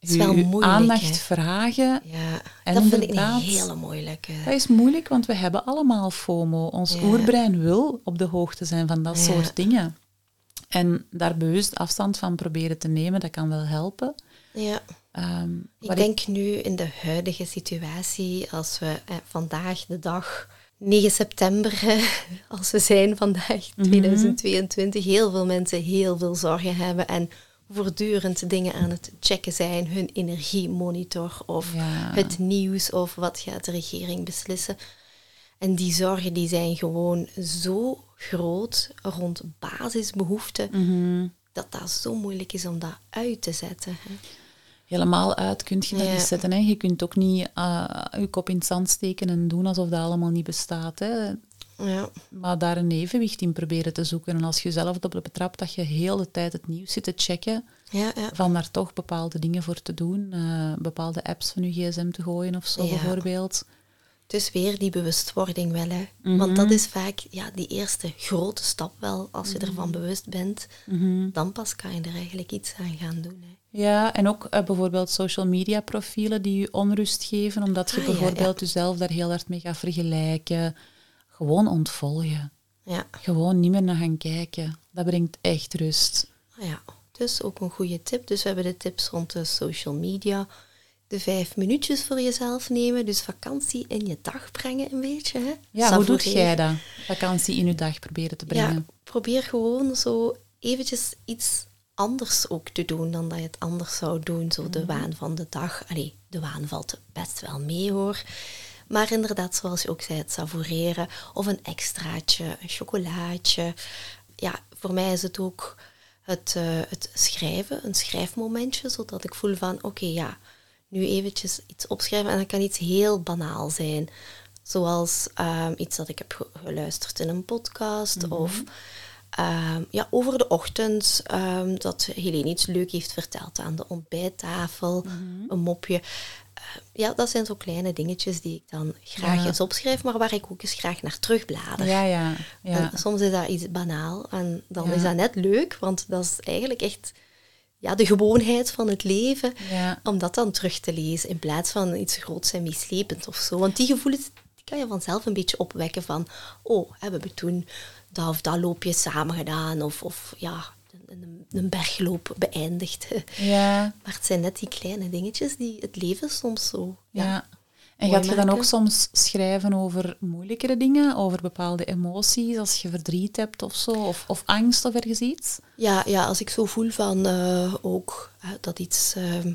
het 0.00 0.10
is 0.10 0.16
wel 0.16 0.34
moeilijk. 0.34 0.72
aandacht 0.72 1.02
hè. 1.08 1.14
vragen. 1.14 2.00
Ja, 2.04 2.40
En 2.64 2.74
dat 2.74 2.82
vind 2.82 3.02
ik 3.02 3.10
een 3.14 3.34
hele 3.34 3.74
moeilijke. 3.74 4.32
Dat 4.44 4.54
is 4.54 4.66
moeilijk, 4.66 5.08
want 5.08 5.26
we 5.26 5.34
hebben 5.34 5.64
allemaal 5.64 6.10
FOMO. 6.10 6.66
Ons 6.66 6.92
Ja. 6.94 7.02
oerbrein 7.02 7.60
wil 7.60 8.00
op 8.04 8.18
de 8.18 8.24
hoogte 8.24 8.64
zijn 8.64 8.86
van 8.88 9.02
dat 9.02 9.16
Ja. 9.16 9.22
soort 9.22 9.56
dingen. 9.56 9.96
En 10.68 11.06
daar 11.10 11.36
bewust 11.36 11.74
afstand 11.74 12.18
van 12.18 12.36
proberen 12.36 12.78
te 12.78 12.88
nemen, 12.88 13.20
dat 13.20 13.30
kan 13.30 13.48
wel 13.48 13.64
helpen. 13.66 14.14
Ja. 14.54 14.80
Ehm, 15.12 15.50
Ik 15.80 15.96
denk 15.96 16.26
nu 16.26 16.40
in 16.52 16.76
de 16.76 16.88
huidige 17.02 17.44
situatie, 17.46 18.52
als 18.52 18.78
we 18.78 18.86
eh, 19.04 19.16
vandaag 19.28 19.84
de 19.86 19.98
dag 19.98 20.48
9 20.78 21.10
september, 21.10 21.82
als 22.48 22.70
we 22.70 22.78
zijn 22.78 23.16
vandaag 23.16 23.68
Mhm. 23.76 23.88
2022, 23.88 25.04
heel 25.04 25.30
veel 25.30 25.46
mensen 25.46 25.82
heel 25.82 26.18
veel 26.18 26.34
zorgen 26.34 26.76
hebben 26.76 27.06
en 27.06 27.28
voortdurend 27.70 28.50
dingen 28.50 28.72
aan 28.74 28.90
het 28.90 29.12
checken 29.20 29.52
zijn, 29.52 29.88
hun 29.88 30.10
energiemonitor 30.12 31.42
of 31.46 31.74
Ja. 31.74 32.10
het 32.14 32.38
nieuws 32.38 32.90
of 32.90 33.14
wat 33.14 33.38
gaat 33.38 33.64
de 33.64 33.70
regering 33.70 34.24
beslissen. 34.24 34.76
En 35.58 35.74
die 35.74 35.92
zorgen 35.94 36.32
die 36.32 36.48
zijn 36.48 36.76
gewoon 36.76 37.28
zo 37.42 38.04
groot 38.16 38.90
rond 39.02 39.42
basisbehoeften, 39.58 40.68
Mhm. 40.72 41.28
dat 41.52 41.66
dat 41.72 41.90
zo 41.90 42.14
moeilijk 42.14 42.52
is 42.52 42.66
om 42.66 42.78
dat 42.78 42.98
uit 43.10 43.42
te 43.42 43.52
zetten. 43.52 43.96
Hè. 44.08 44.14
helemaal 44.86 45.36
uit 45.36 45.62
kun 45.62 45.82
je 45.88 45.96
dat 45.96 46.06
Ja. 46.06 46.12
niet 46.12 46.20
zetten. 46.22 46.52
Hè. 46.52 46.58
Je 46.58 46.74
kunt 46.74 47.02
ook 47.02 47.16
niet 47.16 47.48
eh, 47.54 48.04
je 48.18 48.26
kop 48.30 48.48
in 48.48 48.54
het 48.56 48.66
zand 48.66 48.88
steken 48.90 49.28
en 49.28 49.48
doen 49.48 49.66
alsof 49.66 49.88
dat 49.88 50.00
allemaal 50.00 50.30
niet 50.30 50.44
bestaat. 50.44 50.98
Hè. 50.98 51.32
Ja. 51.78 52.08
Maar 52.30 52.58
daar 52.58 52.76
een 52.76 52.90
evenwicht 52.90 53.40
in 53.40 53.52
proberen 53.52 53.92
te 53.92 54.04
zoeken. 54.04 54.36
En 54.36 54.44
als 54.44 54.62
je 54.62 54.70
zelf 54.72 54.96
op 55.00 55.10
betrapt 55.22 55.58
dat 55.58 55.74
je 55.74 55.82
heel 55.82 56.16
de 56.16 56.30
tijd 56.30 56.52
het 56.52 56.66
nieuws 56.66 56.92
zit 56.92 57.02
te 57.04 57.12
checken, 57.16 57.64
Ja, 57.90 58.12
ja. 58.16 58.30
van 58.32 58.52
daar 58.52 58.70
toch 58.70 58.92
bepaalde 58.92 59.38
dingen 59.38 59.62
voor 59.62 59.82
te 59.82 59.94
doen, 59.94 60.32
eh, 60.32 60.72
bepaalde 60.78 61.24
apps 61.24 61.50
van 61.52 61.62
je 61.62 61.72
gsm 61.90 62.10
te 62.10 62.22
gooien 62.22 62.56
of 62.56 62.66
zo 62.66 62.88
bijvoorbeeld. 62.88 63.64
Dus 64.26 64.52
weer 64.52 64.78
die 64.78 64.90
bewustwording 64.90 65.72
wel, 65.72 65.88
hè. 65.88 66.08
Mhm. 66.22 66.36
Want 66.36 66.56
dat 66.56 66.70
is 66.70 66.86
vaak 66.86 67.18
ja, 67.30 67.50
die 67.54 67.66
eerste 67.66 68.12
grote 68.16 68.64
stap 68.64 68.92
wel. 68.98 69.28
Als 69.32 69.52
je 69.52 69.58
ervan 69.58 69.90
bewust 69.90 70.28
bent, 70.28 70.66
Mhm. 70.86 71.30
dan 71.32 71.52
pas 71.52 71.76
kan 71.76 71.94
je 71.94 72.00
er 72.00 72.14
eigenlijk 72.14 72.52
iets 72.52 72.74
aan 72.78 72.96
gaan 73.00 73.20
doen. 73.20 73.42
Hè. 73.42 73.54
Ja, 73.82 74.12
en 74.14 74.28
ook 74.28 74.44
eh, 74.44 74.64
bijvoorbeeld 74.64 75.10
social 75.10 75.46
media 75.46 75.80
profielen 75.80 76.42
die 76.42 76.58
je 76.60 76.72
onrust 76.72 77.24
geven, 77.24 77.62
omdat 77.62 77.90
je 77.90 78.00
Ah, 78.00 78.06
bijvoorbeeld 78.06 78.60
jezelf 78.60 78.96
daar 78.96 79.10
heel 79.10 79.28
hard 79.28 79.48
mee 79.48 79.60
gaat 79.60 79.76
vergelijken. 79.76 80.76
Gewoon 81.36 81.68
ontvolgen. 81.68 82.52
Ja, 82.84 83.06
Gewoon 83.10 83.60
niet 83.60 83.70
meer 83.70 83.82
naar 83.82 83.96
gaan 83.96 84.16
kijken. 84.16 84.78
Dat 84.90 85.04
brengt 85.06 85.38
echt 85.40 85.74
rust. 85.74 86.30
ja. 86.60 86.82
Dus 87.12 87.42
ook 87.42 87.60
een 87.60 87.70
goede 87.70 88.02
tip. 88.02 88.26
Dus 88.26 88.42
we 88.42 88.46
hebben 88.48 88.64
de 88.64 88.76
tips 88.76 89.08
rond 89.08 89.32
de 89.32 89.44
social 89.44 89.94
media. 89.94 90.46
De 91.06 91.20
vijf 91.20 91.56
minuutjes 91.56 92.04
voor 92.04 92.20
jezelf 92.20 92.70
nemen. 92.70 93.06
Dus 93.06 93.20
vakantie 93.20 93.84
in 93.88 94.06
je 94.06 94.18
dag 94.22 94.50
brengen 94.50 94.92
een 94.92 95.00
beetje. 95.00 95.38
Hè. 95.38 95.52
Ja, 95.70 95.94
hoe 95.96 96.04
doet 96.04 96.22
jij 96.22 96.56
dat? 96.56 96.74
Vakantie 97.06 97.56
in 97.56 97.66
je 97.66 97.74
dag 97.74 97.98
proberen 97.98 98.38
te 98.38 98.46
brengen. 98.46 98.74
Ja, 98.74 98.94
probeer 99.02 99.42
gewoon 99.42 99.96
zo 99.96 100.36
eventjes 100.58 101.14
iets 101.24 101.66
anders 101.94 102.50
ook 102.50 102.68
te 102.68 102.84
doen 102.84 103.10
dan 103.10 103.28
dat 103.28 103.38
je 103.38 103.44
het 103.44 103.60
anders 103.60 103.96
zou 103.96 104.20
doen. 104.20 104.52
Zo 104.52 104.70
de 104.70 104.86
waan 104.86 105.14
van 105.14 105.34
de 105.34 105.46
dag. 105.48 105.84
Allee, 105.88 106.18
de 106.28 106.40
waan 106.40 106.68
valt 106.68 107.00
best 107.12 107.40
wel 107.40 107.60
mee 107.60 107.92
hoor. 107.92 108.22
Maar 108.88 109.12
inderdaad, 109.12 109.54
zoals 109.54 109.82
je 109.82 109.90
ook 109.90 110.02
zei, 110.02 110.18
het 110.18 110.32
savoureren 110.32 111.08
of 111.34 111.46
een 111.46 111.60
extraatje, 111.64 112.44
een 112.44 112.68
chocolaatje. 112.68 113.74
Ja, 114.36 114.54
voor 114.78 114.92
mij 114.92 115.12
is 115.12 115.22
het 115.22 115.38
ook 115.38 115.76
het, 116.22 116.52
eh, 116.56 116.64
het 116.88 117.10
schrijven, 117.14 117.86
een 117.86 117.94
schrijfmomentje, 117.94 118.88
zodat 118.88 119.24
ik 119.24 119.34
voel 119.34 119.56
van, 119.56 119.78
oké, 119.82 120.06
ja, 120.06 120.38
nu 120.88 121.06
eventjes 121.06 121.60
iets 121.66 121.86
opschrijven 121.86 122.30
en 122.30 122.38
dat 122.38 122.46
kan 122.46 122.60
iets 122.60 122.78
heel 122.78 123.20
banaal 123.22 123.70
zijn. 123.70 124.08
Zoals 124.62 125.28
ehm, 125.34 125.74
iets 125.76 125.96
dat 125.96 126.08
ik 126.08 126.18
heb 126.18 126.32
ge- 126.32 126.46
geluisterd 126.64 127.20
in 127.20 127.28
een 127.28 127.44
podcast 127.44 128.28
of 128.28 128.62
ehm, 129.30 129.82
ja, 129.90 130.06
over 130.10 130.38
de 130.38 130.48
ochtend 130.48 131.20
ehm, 131.24 131.74
dat 131.76 132.04
Helene 132.14 132.48
iets 132.48 132.66
leuk 132.66 132.90
heeft 132.90 133.12
verteld 133.12 133.58
aan 133.58 133.76
de 133.76 133.88
ontbijttafel, 133.88 135.04
een 135.48 135.58
mopje. 135.58 136.02
Eh, 136.56 136.62
ja, 136.92 137.12
dat 137.12 137.30
zijn 137.30 137.46
zo 137.46 137.54
kleine 137.54 137.92
dingetjes 137.92 138.40
die 138.40 138.54
ik 138.54 138.62
dan 138.70 138.94
graag 139.04 139.40
Ja. 139.42 139.46
eens 139.46 139.60
opschrijf, 139.60 140.02
maar 140.02 140.18
waar 140.18 140.34
ik 140.34 140.50
ook 140.50 140.62
eens 140.62 140.72
graag 140.74 141.02
naar 141.02 141.18
terugblader. 141.18 141.86
Ja, 141.86 142.02
ja. 142.02 142.32
ja. 142.62 142.90
En 142.92 142.98
soms 142.98 143.20
is 143.20 143.30
dat 143.30 143.48
iets 143.48 143.70
banaal 143.70 144.26
en 144.30 144.62
dan 144.68 144.88
Ja. 144.88 144.94
is 144.94 145.02
dat 145.02 145.14
net 145.14 145.34
leuk, 145.34 145.76
want 145.80 146.04
dat 146.08 146.24
is 146.24 146.36
eigenlijk 146.40 146.82
echt 146.82 147.12
ja, 147.78 147.94
de 147.94 148.06
gewoonheid 148.06 148.70
van 148.70 148.88
het 148.88 149.04
leven 149.04 149.52
om 150.02 150.18
dat 150.18 150.34
dan 150.34 150.50
terug 150.50 150.80
te 150.80 150.92
lezen 150.92 151.28
in 151.28 151.38
plaats 151.38 151.70
van 151.70 151.94
iets 151.94 152.16
groots 152.16 152.52
en 152.52 152.62
meeslepend 152.62 153.28
of 153.28 153.36
zo. 153.36 153.58
Want 153.58 153.76
die 153.76 153.86
gevoelens 153.86 154.30
die 154.54 154.64
kan 154.64 154.78
je 154.78 154.86
vanzelf 154.86 155.26
een 155.26 155.32
beetje 155.32 155.58
opwekken 155.58 156.02
van, 156.02 156.26
oh, 156.62 156.90
hè, 156.92 157.06
we 157.06 157.12
hebben 157.12 157.34
toen 157.34 157.68
dat 158.12 158.28
of 158.28 158.40
dat 158.40 158.58
loopje 158.58 158.92
samen 158.92 159.36
gedaan 159.36 159.82
of, 159.82 160.02
of 160.02 160.34
ja, 160.36 160.64
een, 161.06 161.46
een- 161.50 161.68
bergloop 161.68 162.34
beëindigd. 162.38 163.08
ja. 163.36 163.94
Maar 164.04 164.14
het 164.14 164.26
zijn 164.26 164.40
net 164.40 164.58
die 164.58 164.68
kleine 164.68 165.10
dingetjes 165.10 165.56
die 165.56 165.76
het 165.80 165.96
leven 165.96 166.30
soms 166.30 166.68
zo... 166.68 166.96
Ja. 167.10 167.48
En 167.96 168.10
gaat 168.10 168.26
je 168.26 168.34
dan 168.34 168.50
ook 168.50 168.64
soms 168.64 169.08
schrijven 169.12 169.74
over 169.74 170.16
moeilijkere 170.20 170.76
dingen, 170.76 171.16
over 171.16 171.40
bepaalde 171.42 171.84
emoties, 171.84 172.58
als 172.58 172.82
je 172.82 172.88
verdriet 172.88 173.36
hebt 173.36 173.62
of 173.62 173.74
zo, 173.74 173.90
of, 173.90 174.24
of 174.26 174.42
angst 174.46 174.84
of 174.84 174.94
ergens 174.94 175.20
iets? 175.20 175.58
Ja, 175.76 176.02
ja, 176.06 176.26
als 176.26 176.40
ik 176.40 176.50
zo 176.50 176.64
voel 176.64 176.90
van 176.90 177.26
eh, 177.26 177.74
ook 177.82 178.30
dat 178.60 178.78
iets 178.78 179.14
ehm, 179.16 179.52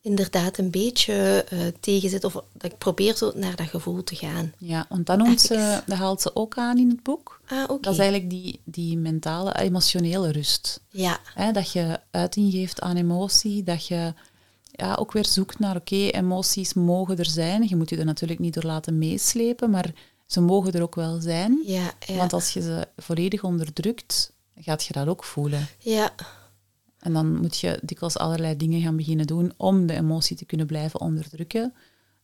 inderdaad 0.00 0.58
een 0.58 0.70
beetje 0.70 1.44
tegenzit, 1.80 2.24
of 2.24 2.32
dat 2.32 2.72
ik 2.72 2.78
probeer 2.78 3.16
zo 3.16 3.32
naar 3.34 3.56
dat 3.56 3.66
gevoel 3.66 4.04
te 4.04 4.14
gaan. 4.16 4.52
Ja, 4.58 4.86
want 4.88 5.06
dat, 5.06 5.18
noemt 5.18 5.40
ze, 5.40 5.82
dat 5.86 5.98
haalt 5.98 6.22
ze 6.22 6.36
ook 6.36 6.56
aan 6.56 6.78
in 6.78 6.88
het 6.88 7.02
boek. 7.02 7.40
Ah. 7.46 7.68
Dat 7.68 7.92
is 7.92 7.98
eigenlijk 7.98 8.30
die, 8.30 8.60
die 8.64 8.96
mentale, 8.96 9.58
emotionele 9.58 10.32
rust. 10.32 10.80
Ja, 10.90 11.18
Hè, 11.34 11.52
dat 11.52 11.72
je 11.72 12.00
uiting 12.10 12.52
geeft 12.52 12.80
aan 12.80 12.96
emotie, 12.96 13.62
dat 13.62 13.86
je 13.86 14.14
ja, 14.72 14.94
ook 14.94 15.12
weer 15.12 15.26
zoekt 15.26 15.58
naar, 15.58 15.76
oké, 15.76 15.94
emoties 15.94 16.74
mogen 16.74 17.16
er 17.18 17.26
zijn. 17.30 17.68
Je 17.68 17.76
moet 17.76 17.90
je 17.90 17.96
er 17.96 18.04
natuurlijk 18.04 18.40
niet 18.40 18.54
door 18.54 18.62
laten 18.62 18.98
meeslepen, 18.98 19.70
maar 19.70 19.92
ze 20.26 20.40
mogen 20.40 20.72
er 20.72 20.82
ook 20.82 20.94
wel 20.94 21.20
zijn. 21.20 21.62
ja, 21.64 21.92
ja. 22.06 22.16
Want 22.16 22.32
als 22.32 22.52
je 22.52 22.60
ze 22.60 22.88
volledig 22.96 23.44
onderdrukt, 23.44 24.32
gaat 24.60 24.84
je 24.84 24.92
dat 24.92 25.06
ook 25.06 25.24
voelen. 25.24 25.66
ja, 25.78 26.12
En 26.98 27.12
dan 27.12 27.36
moet 27.36 27.58
je 27.58 27.78
dikwijls 27.82 28.16
allerlei 28.18 28.56
dingen 28.56 28.80
gaan 28.80 28.96
beginnen 28.96 29.26
doen 29.26 29.52
om 29.56 29.86
de 29.86 29.94
emotie 29.94 30.36
te 30.36 30.44
kunnen 30.44 30.66
blijven 30.66 31.00
onderdrukken. 31.00 31.74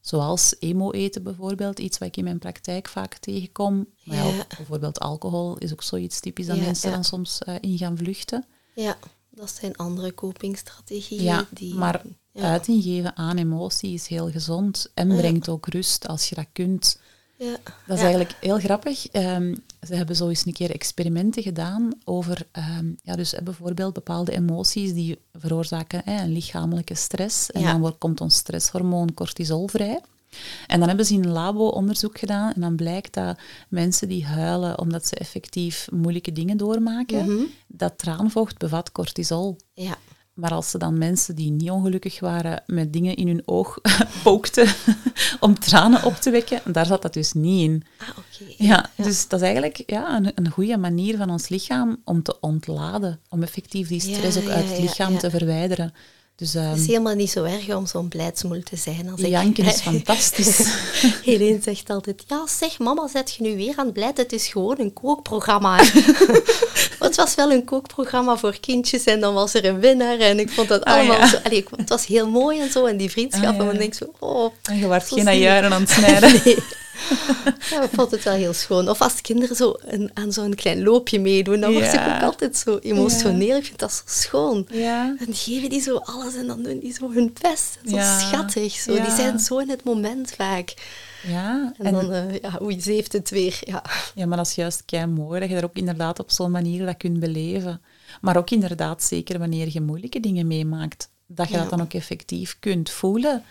Zoals 0.00 0.56
emo-eten 0.58 1.22
bijvoorbeeld, 1.22 1.78
iets 1.78 1.98
wat 1.98 2.08
ik 2.08 2.16
in 2.16 2.24
mijn 2.24 2.38
praktijk 2.38 2.88
vaak 2.88 3.14
tegenkom. 3.14 3.86
Maar 4.04 4.16
ja, 4.16 4.24
ook 4.38 4.56
bijvoorbeeld 4.56 5.00
alcohol 5.00 5.58
is 5.58 5.72
ook 5.72 5.82
zoiets 5.82 6.20
typisch 6.20 6.46
dat 6.46 6.56
Ja, 6.56 6.62
mensen 6.62 6.88
ja. 6.88 6.94
dan 6.94 7.04
soms 7.04 7.38
eh, 7.38 7.54
in 7.60 7.78
gaan 7.78 7.96
vluchten. 7.96 8.44
ja, 8.74 8.96
dat 9.30 9.50
zijn 9.50 9.76
andere 9.76 10.14
copingstrategieën. 10.14 11.22
Ja, 11.22 11.46
die, 11.50 11.74
maar 11.74 12.02
uiting 12.32 12.82
geven 12.82 13.16
aan 13.16 13.36
emotie 13.36 13.92
is 13.94 14.06
heel 14.06 14.30
gezond 14.30 14.90
en 14.94 15.10
Ja. 15.10 15.16
brengt 15.16 15.48
ook 15.48 15.66
rust 15.66 16.08
als 16.08 16.28
je 16.28 16.34
dat 16.34 16.46
kunt. 16.52 17.00
Ja, 17.36 17.56
Dat 17.86 17.96
is 17.96 18.02
ja. 18.02 18.06
eigenlijk 18.06 18.36
heel 18.40 18.58
grappig. 18.58 19.06
Ehm, 19.08 19.54
ze 19.86 19.94
hebben 19.94 20.16
zo 20.16 20.28
eens 20.28 20.46
een 20.46 20.52
keer 20.52 20.70
experimenten 20.70 21.42
gedaan 21.42 21.90
over 22.04 22.46
ehm, 22.52 22.86
ja, 23.02 23.16
dus, 23.16 23.34
eh, 23.34 23.42
bijvoorbeeld 23.42 23.92
bepaalde 23.92 24.32
emoties 24.32 24.92
die 24.92 25.18
veroorzaken 25.32 26.02
hè, 26.04 26.22
een 26.22 26.32
lichamelijke 26.32 26.94
stress. 26.94 27.50
En 27.50 27.60
Ja. 27.60 27.70
dan 27.72 27.80
wordt, 27.80 27.98
komt 27.98 28.20
ons 28.20 28.36
stresshormoon 28.36 29.14
cortisol 29.14 29.68
vrij. 29.68 30.00
En 30.66 30.78
dan 30.78 30.88
hebben 30.88 31.06
ze 31.06 31.14
in 31.14 31.24
een 31.24 31.30
labo 31.30 31.66
onderzoek 31.68 32.18
gedaan 32.18 32.52
en 32.52 32.60
dan 32.60 32.76
blijkt 32.76 33.14
dat 33.14 33.38
mensen 33.68 34.08
die 34.08 34.24
huilen 34.24 34.78
omdat 34.78 35.06
ze 35.06 35.14
effectief 35.16 35.86
moeilijke 35.92 36.32
dingen 36.32 36.56
doormaken, 36.56 37.24
Mhm. 37.32 37.44
dat 37.66 37.98
traanvocht 37.98 38.58
bevat 38.58 38.92
cortisol. 38.92 39.56
ja. 39.74 39.96
Maar 40.34 40.52
als 40.52 40.70
ze 40.70 40.78
dan 40.78 40.98
mensen 40.98 41.34
die 41.34 41.50
niet 41.50 41.70
ongelukkig 41.70 42.20
waren 42.20 42.62
met 42.66 42.92
dingen 42.92 43.16
in 43.16 43.26
hun 43.26 43.42
oog 43.44 43.78
pookten 44.22 44.74
om 45.40 45.58
tranen 45.58 46.04
op 46.04 46.14
te 46.14 46.30
wekken, 46.30 46.72
daar 46.72 46.86
zat 46.86 47.02
dat 47.02 47.12
dus 47.12 47.32
niet 47.32 47.70
in. 47.70 47.84
Ah, 47.98 48.08
oké. 48.08 48.54
Ja, 48.56 48.90
dus 48.96 49.28
dat 49.28 49.40
is 49.40 49.44
eigenlijk 49.46 49.82
ja, 49.86 50.16
een, 50.16 50.32
een 50.34 50.50
goede 50.50 50.76
manier 50.76 51.16
van 51.16 51.30
ons 51.30 51.48
lichaam 51.48 52.00
om 52.04 52.22
te 52.22 52.40
ontladen, 52.40 53.20
om 53.28 53.42
effectief 53.42 53.88
die 53.88 54.00
stress 54.00 54.36
Ja, 54.36 54.42
ook 54.42 54.48
uit 54.48 54.68
het 54.68 54.78
lichaam 54.78 55.18
te 55.18 55.30
verwijderen. 55.30 55.94
Dus, 56.36 56.52
Het 56.52 56.62
ehm 56.62 56.74
is 56.74 56.86
helemaal 56.86 57.14
niet 57.14 57.30
zo 57.30 57.44
erg 57.44 57.74
om 57.74 57.86
zo'n 57.86 58.08
blijdsmoel 58.08 58.62
te 58.62 58.76
zijn. 58.76 59.10
Als 59.10 59.20
ik- 59.20 59.26
janken 59.28 59.64
is 59.64 59.80
fantastisch. 59.90 60.58
Helene 61.24 61.58
zegt 61.62 61.90
altijd, 61.90 62.24
ja 62.28 62.46
zeg 62.46 62.78
mama, 62.78 63.08
zet 63.08 63.34
je 63.34 63.42
nu 63.42 63.56
weer 63.56 63.72
aan 63.76 63.90
het? 63.94 64.16
Het 64.16 64.32
is 64.32 64.46
gewoon 64.48 64.76
een 64.78 64.92
kookprogramma. 64.92 65.76
het 66.98 67.14
was 67.16 67.34
wel 67.34 67.50
een 67.52 67.64
kookprogramma 67.64 68.36
voor 68.36 68.56
kindjes 68.60 69.04
en 69.04 69.20
dan 69.20 69.34
was 69.34 69.54
er 69.54 69.64
een 69.64 69.80
winnaar 69.80 70.18
en 70.18 70.38
ik 70.38 70.50
vond 70.50 70.68
dat 70.68 70.84
Ah, 70.84 70.94
allemaal 70.94 71.18
ja. 71.18 71.26
zo... 71.28 71.36
Allee, 71.44 71.58
ik- 71.58 71.68
het 71.76 71.88
was 71.88 72.06
heel 72.06 72.28
mooi 72.28 72.60
en 72.60 72.70
zo 72.70 72.84
en 72.86 72.96
die 72.96 73.10
vriendschap. 73.10 73.44
Ah, 73.44 73.52
ja. 73.54 73.58
En 73.60 73.66
dan 73.66 73.76
denk 73.76 73.92
ik 73.92 73.94
zo, 73.94 74.12
oh... 74.18 74.52
en 74.62 74.78
je 74.78 74.86
wordt 74.86 75.08
geen 75.08 75.38
jaren 75.38 75.72
aan 75.72 75.80
het 75.80 75.90
snijden. 75.90 76.40
Nee. 76.44 76.56
Ja, 77.70 77.82
ik 77.82 77.90
vond 77.92 78.10
het 78.10 78.22
wel 78.22 78.34
heel 78.34 78.52
schoon. 78.52 78.88
Of 78.88 79.00
als 79.00 79.20
kinderen 79.20 79.56
zo 79.56 79.74
een, 79.80 80.10
aan 80.14 80.32
zo'n 80.32 80.54
klein 80.54 80.82
loopje 80.82 81.20
meedoen, 81.20 81.60
dan 81.60 81.72
word 81.72 81.92
ik 81.92 82.00
ook 82.00 82.22
altijd 82.22 82.56
zo 82.56 82.78
emotioneel. 82.78 83.56
Ik 83.56 83.64
vind 83.64 83.78
dat 83.78 83.92
zo 83.92 84.02
schoon. 84.06 84.66
Ja. 84.70 85.16
Dan 85.24 85.34
geven 85.34 85.68
die 85.70 85.80
zo 85.80 85.96
alles 85.96 86.34
en 86.34 86.46
dan 86.46 86.62
doen 86.62 86.78
die 86.78 86.92
zo 86.92 87.12
hun 87.12 87.34
best. 87.40 87.78
Zo 87.88 87.96
schattig. 87.96 88.72
Zo. 88.72 88.94
Die 88.94 89.10
zijn 89.16 89.38
zo 89.38 89.58
in 89.58 89.70
het 89.70 89.84
moment 89.84 90.32
vaak. 90.32 90.74
Ja, 91.26 91.72
En, 91.78 91.84
en, 91.86 91.92
dan, 91.92 92.12
eh, 92.12 92.40
ja, 92.40 92.58
oei, 92.62 92.80
ze 92.80 92.90
heeft 92.92 93.12
het 93.12 93.30
weer. 93.30 93.58
Ja. 93.60 93.82
ja, 94.14 94.26
maar 94.26 94.36
dat 94.36 94.46
is 94.46 94.54
juist 94.54 94.82
kei 94.84 95.06
mooi 95.06 95.40
dat 95.40 95.48
je 95.48 95.54
dat 95.54 95.64
ook 95.64 95.76
inderdaad 95.76 96.18
op 96.18 96.30
zo'n 96.30 96.50
manier 96.50 96.86
dat 96.86 96.96
kunt 96.96 97.20
beleven. 97.20 97.82
Maar 98.20 98.36
ook 98.36 98.50
inderdaad, 98.50 99.02
zeker 99.02 99.38
wanneer 99.38 99.68
je 99.72 99.80
moeilijke 99.80 100.20
dingen 100.20 100.46
meemaakt, 100.46 101.08
dat 101.26 101.48
je 101.48 101.54
Ja. 101.54 101.60
dat 101.60 101.70
dan 101.70 101.80
ook 101.80 101.92
effectief 101.94 102.56
kunt 102.60 102.90
voelen. 102.90 103.42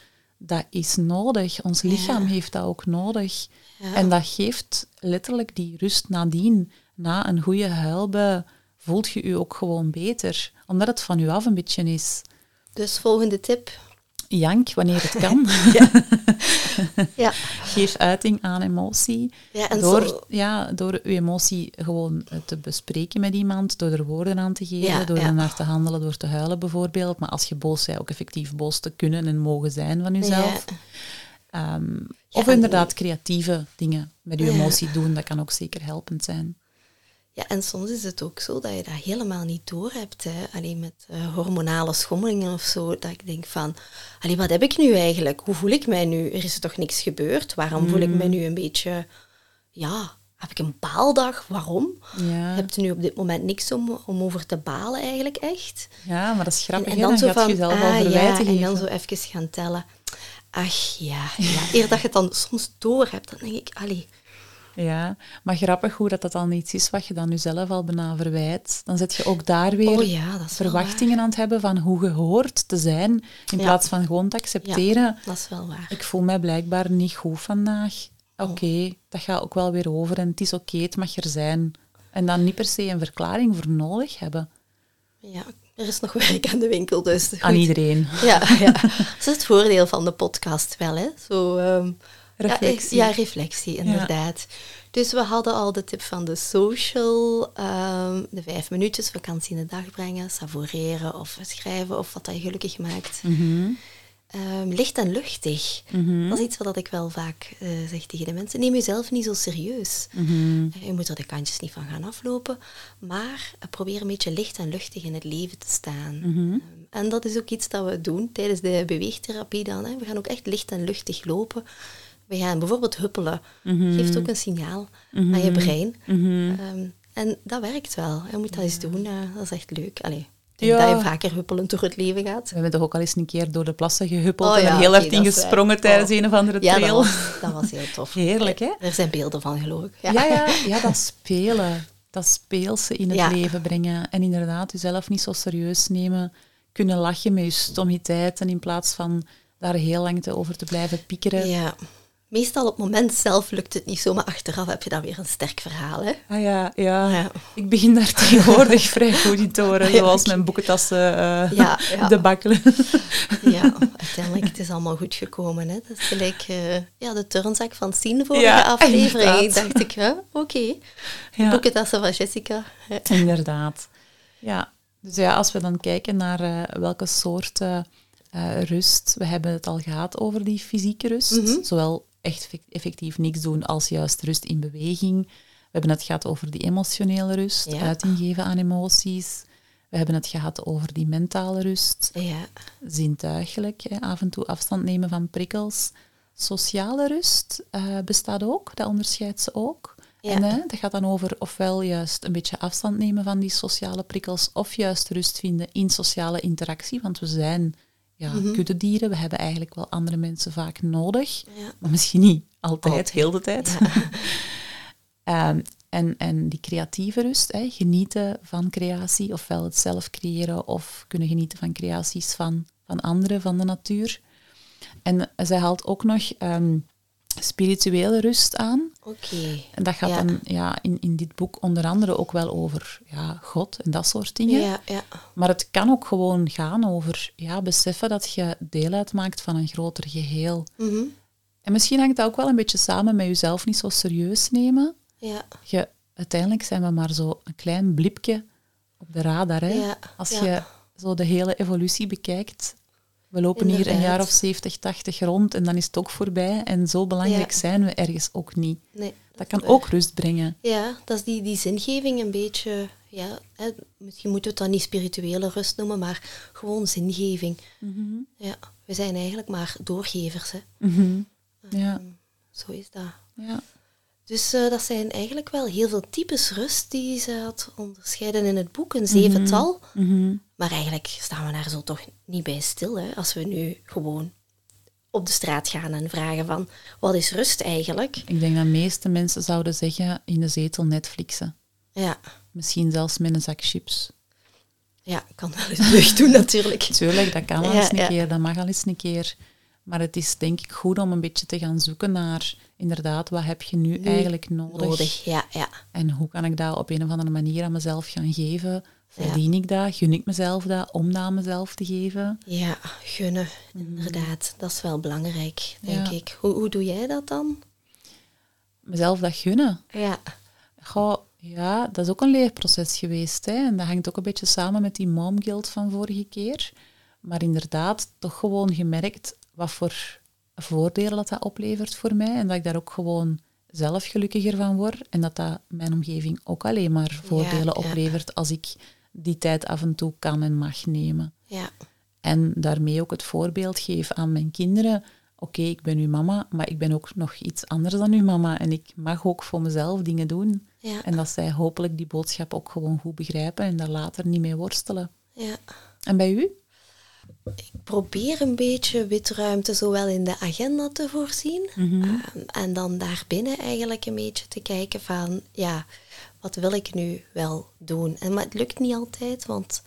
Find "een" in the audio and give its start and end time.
7.28-7.42, 11.46-11.54, 48.46-48.54, 50.60-50.76, 82.84-83.00, 114.02-114.08, 124.28-124.36, 133.16-133.26, 136.18-136.26, 155.20-155.26, 202.24-202.32, 239.56-239.68, 242.48-242.56, 247.44-247.56, 253.88-254.00, 262.22-262.32, 278.94-279.08, 293.36-293.42, 297.92-297.98, 298.86-298.96, 301.12-301.22, 306.90-307.04, 322.22-322.32, 324.18-324.24, 358.42-358.56, 364.06-364.16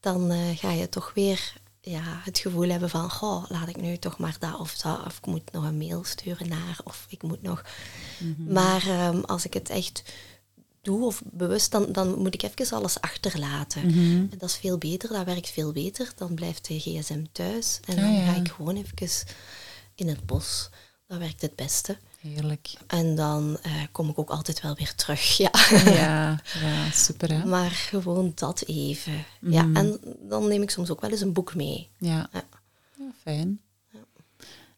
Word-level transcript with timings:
dan 0.00 0.30
eh, 0.30 0.56
ga 0.56 0.70
je 0.70 0.88
toch 0.88 1.12
weer 1.14 1.60
ja, 1.80 2.20
het 2.24 2.38
gevoel 2.38 2.68
hebben 2.68 2.90
van, 2.90 3.10
goh, 3.10 3.44
laat 3.48 3.68
ik 3.68 3.80
nu 3.80 3.96
toch 3.96 4.18
maar 4.18 4.36
dat 4.38 4.58
of 4.58 4.76
dat, 4.76 5.04
of 5.06 5.18
ik 5.18 5.26
moet 5.26 5.52
nog 5.52 5.64
een 5.64 5.78
mail 5.78 6.04
sturen 6.04 6.48
naar, 6.48 6.78
of 6.84 7.06
ik 7.08 7.22
moet 7.22 7.42
nog... 7.42 7.64
Maar 8.48 8.86
ehm, 8.86 9.20
als 9.20 9.44
ik 9.44 9.54
het 9.54 9.70
echt 9.70 10.02
doe 10.80 11.04
of 11.04 11.22
bewust, 11.24 11.70
dan, 11.70 11.92
dan 11.92 12.18
moet 12.18 12.34
ik 12.34 12.42
even 12.42 12.76
alles 12.76 13.00
achterlaten. 13.00 13.82
En 13.82 14.38
dat 14.38 14.48
is 14.48 14.56
veel 14.56 14.78
beter, 14.78 15.08
dat 15.08 15.24
werkt 15.24 15.50
veel 15.50 15.72
beter. 15.72 16.12
Dan 16.16 16.34
blijft 16.34 16.66
de 16.68 16.80
gsm 16.80 17.24
thuis 17.32 17.80
en 17.84 17.96
dan 17.96 18.12
ja. 18.12 18.24
ga 18.24 18.40
ik 18.40 18.48
gewoon 18.48 18.76
even 18.76 19.26
in 19.94 20.08
het 20.08 20.26
bos. 20.26 20.70
Dat 21.06 21.18
werkt 21.18 21.42
het 21.42 21.56
beste. 21.56 21.96
Heerlijk. 22.22 22.74
En 22.86 23.14
dan 23.14 23.58
eh, 23.62 23.72
kom 23.92 24.08
ik 24.08 24.18
ook 24.18 24.30
altijd 24.30 24.60
wel 24.60 24.74
weer 24.74 24.94
terug. 24.94 25.36
Ja. 25.36 25.50
Ja, 25.84 26.40
ja 26.62 26.90
super 26.90 27.32
hè? 27.32 27.46
Maar 27.46 27.70
gewoon 27.70 28.32
dat 28.34 28.62
even. 28.62 29.24
Ja, 29.40 29.68
en 29.72 30.00
dan 30.28 30.48
neem 30.48 30.62
ik 30.62 30.70
soms 30.70 30.90
ook 30.90 31.00
wel 31.00 31.10
eens 31.10 31.20
een 31.20 31.32
boek 31.32 31.54
mee. 31.54 31.88
Ja, 31.98 32.28
Ja. 32.32 32.44
ja 32.98 33.10
fijn. 33.22 33.60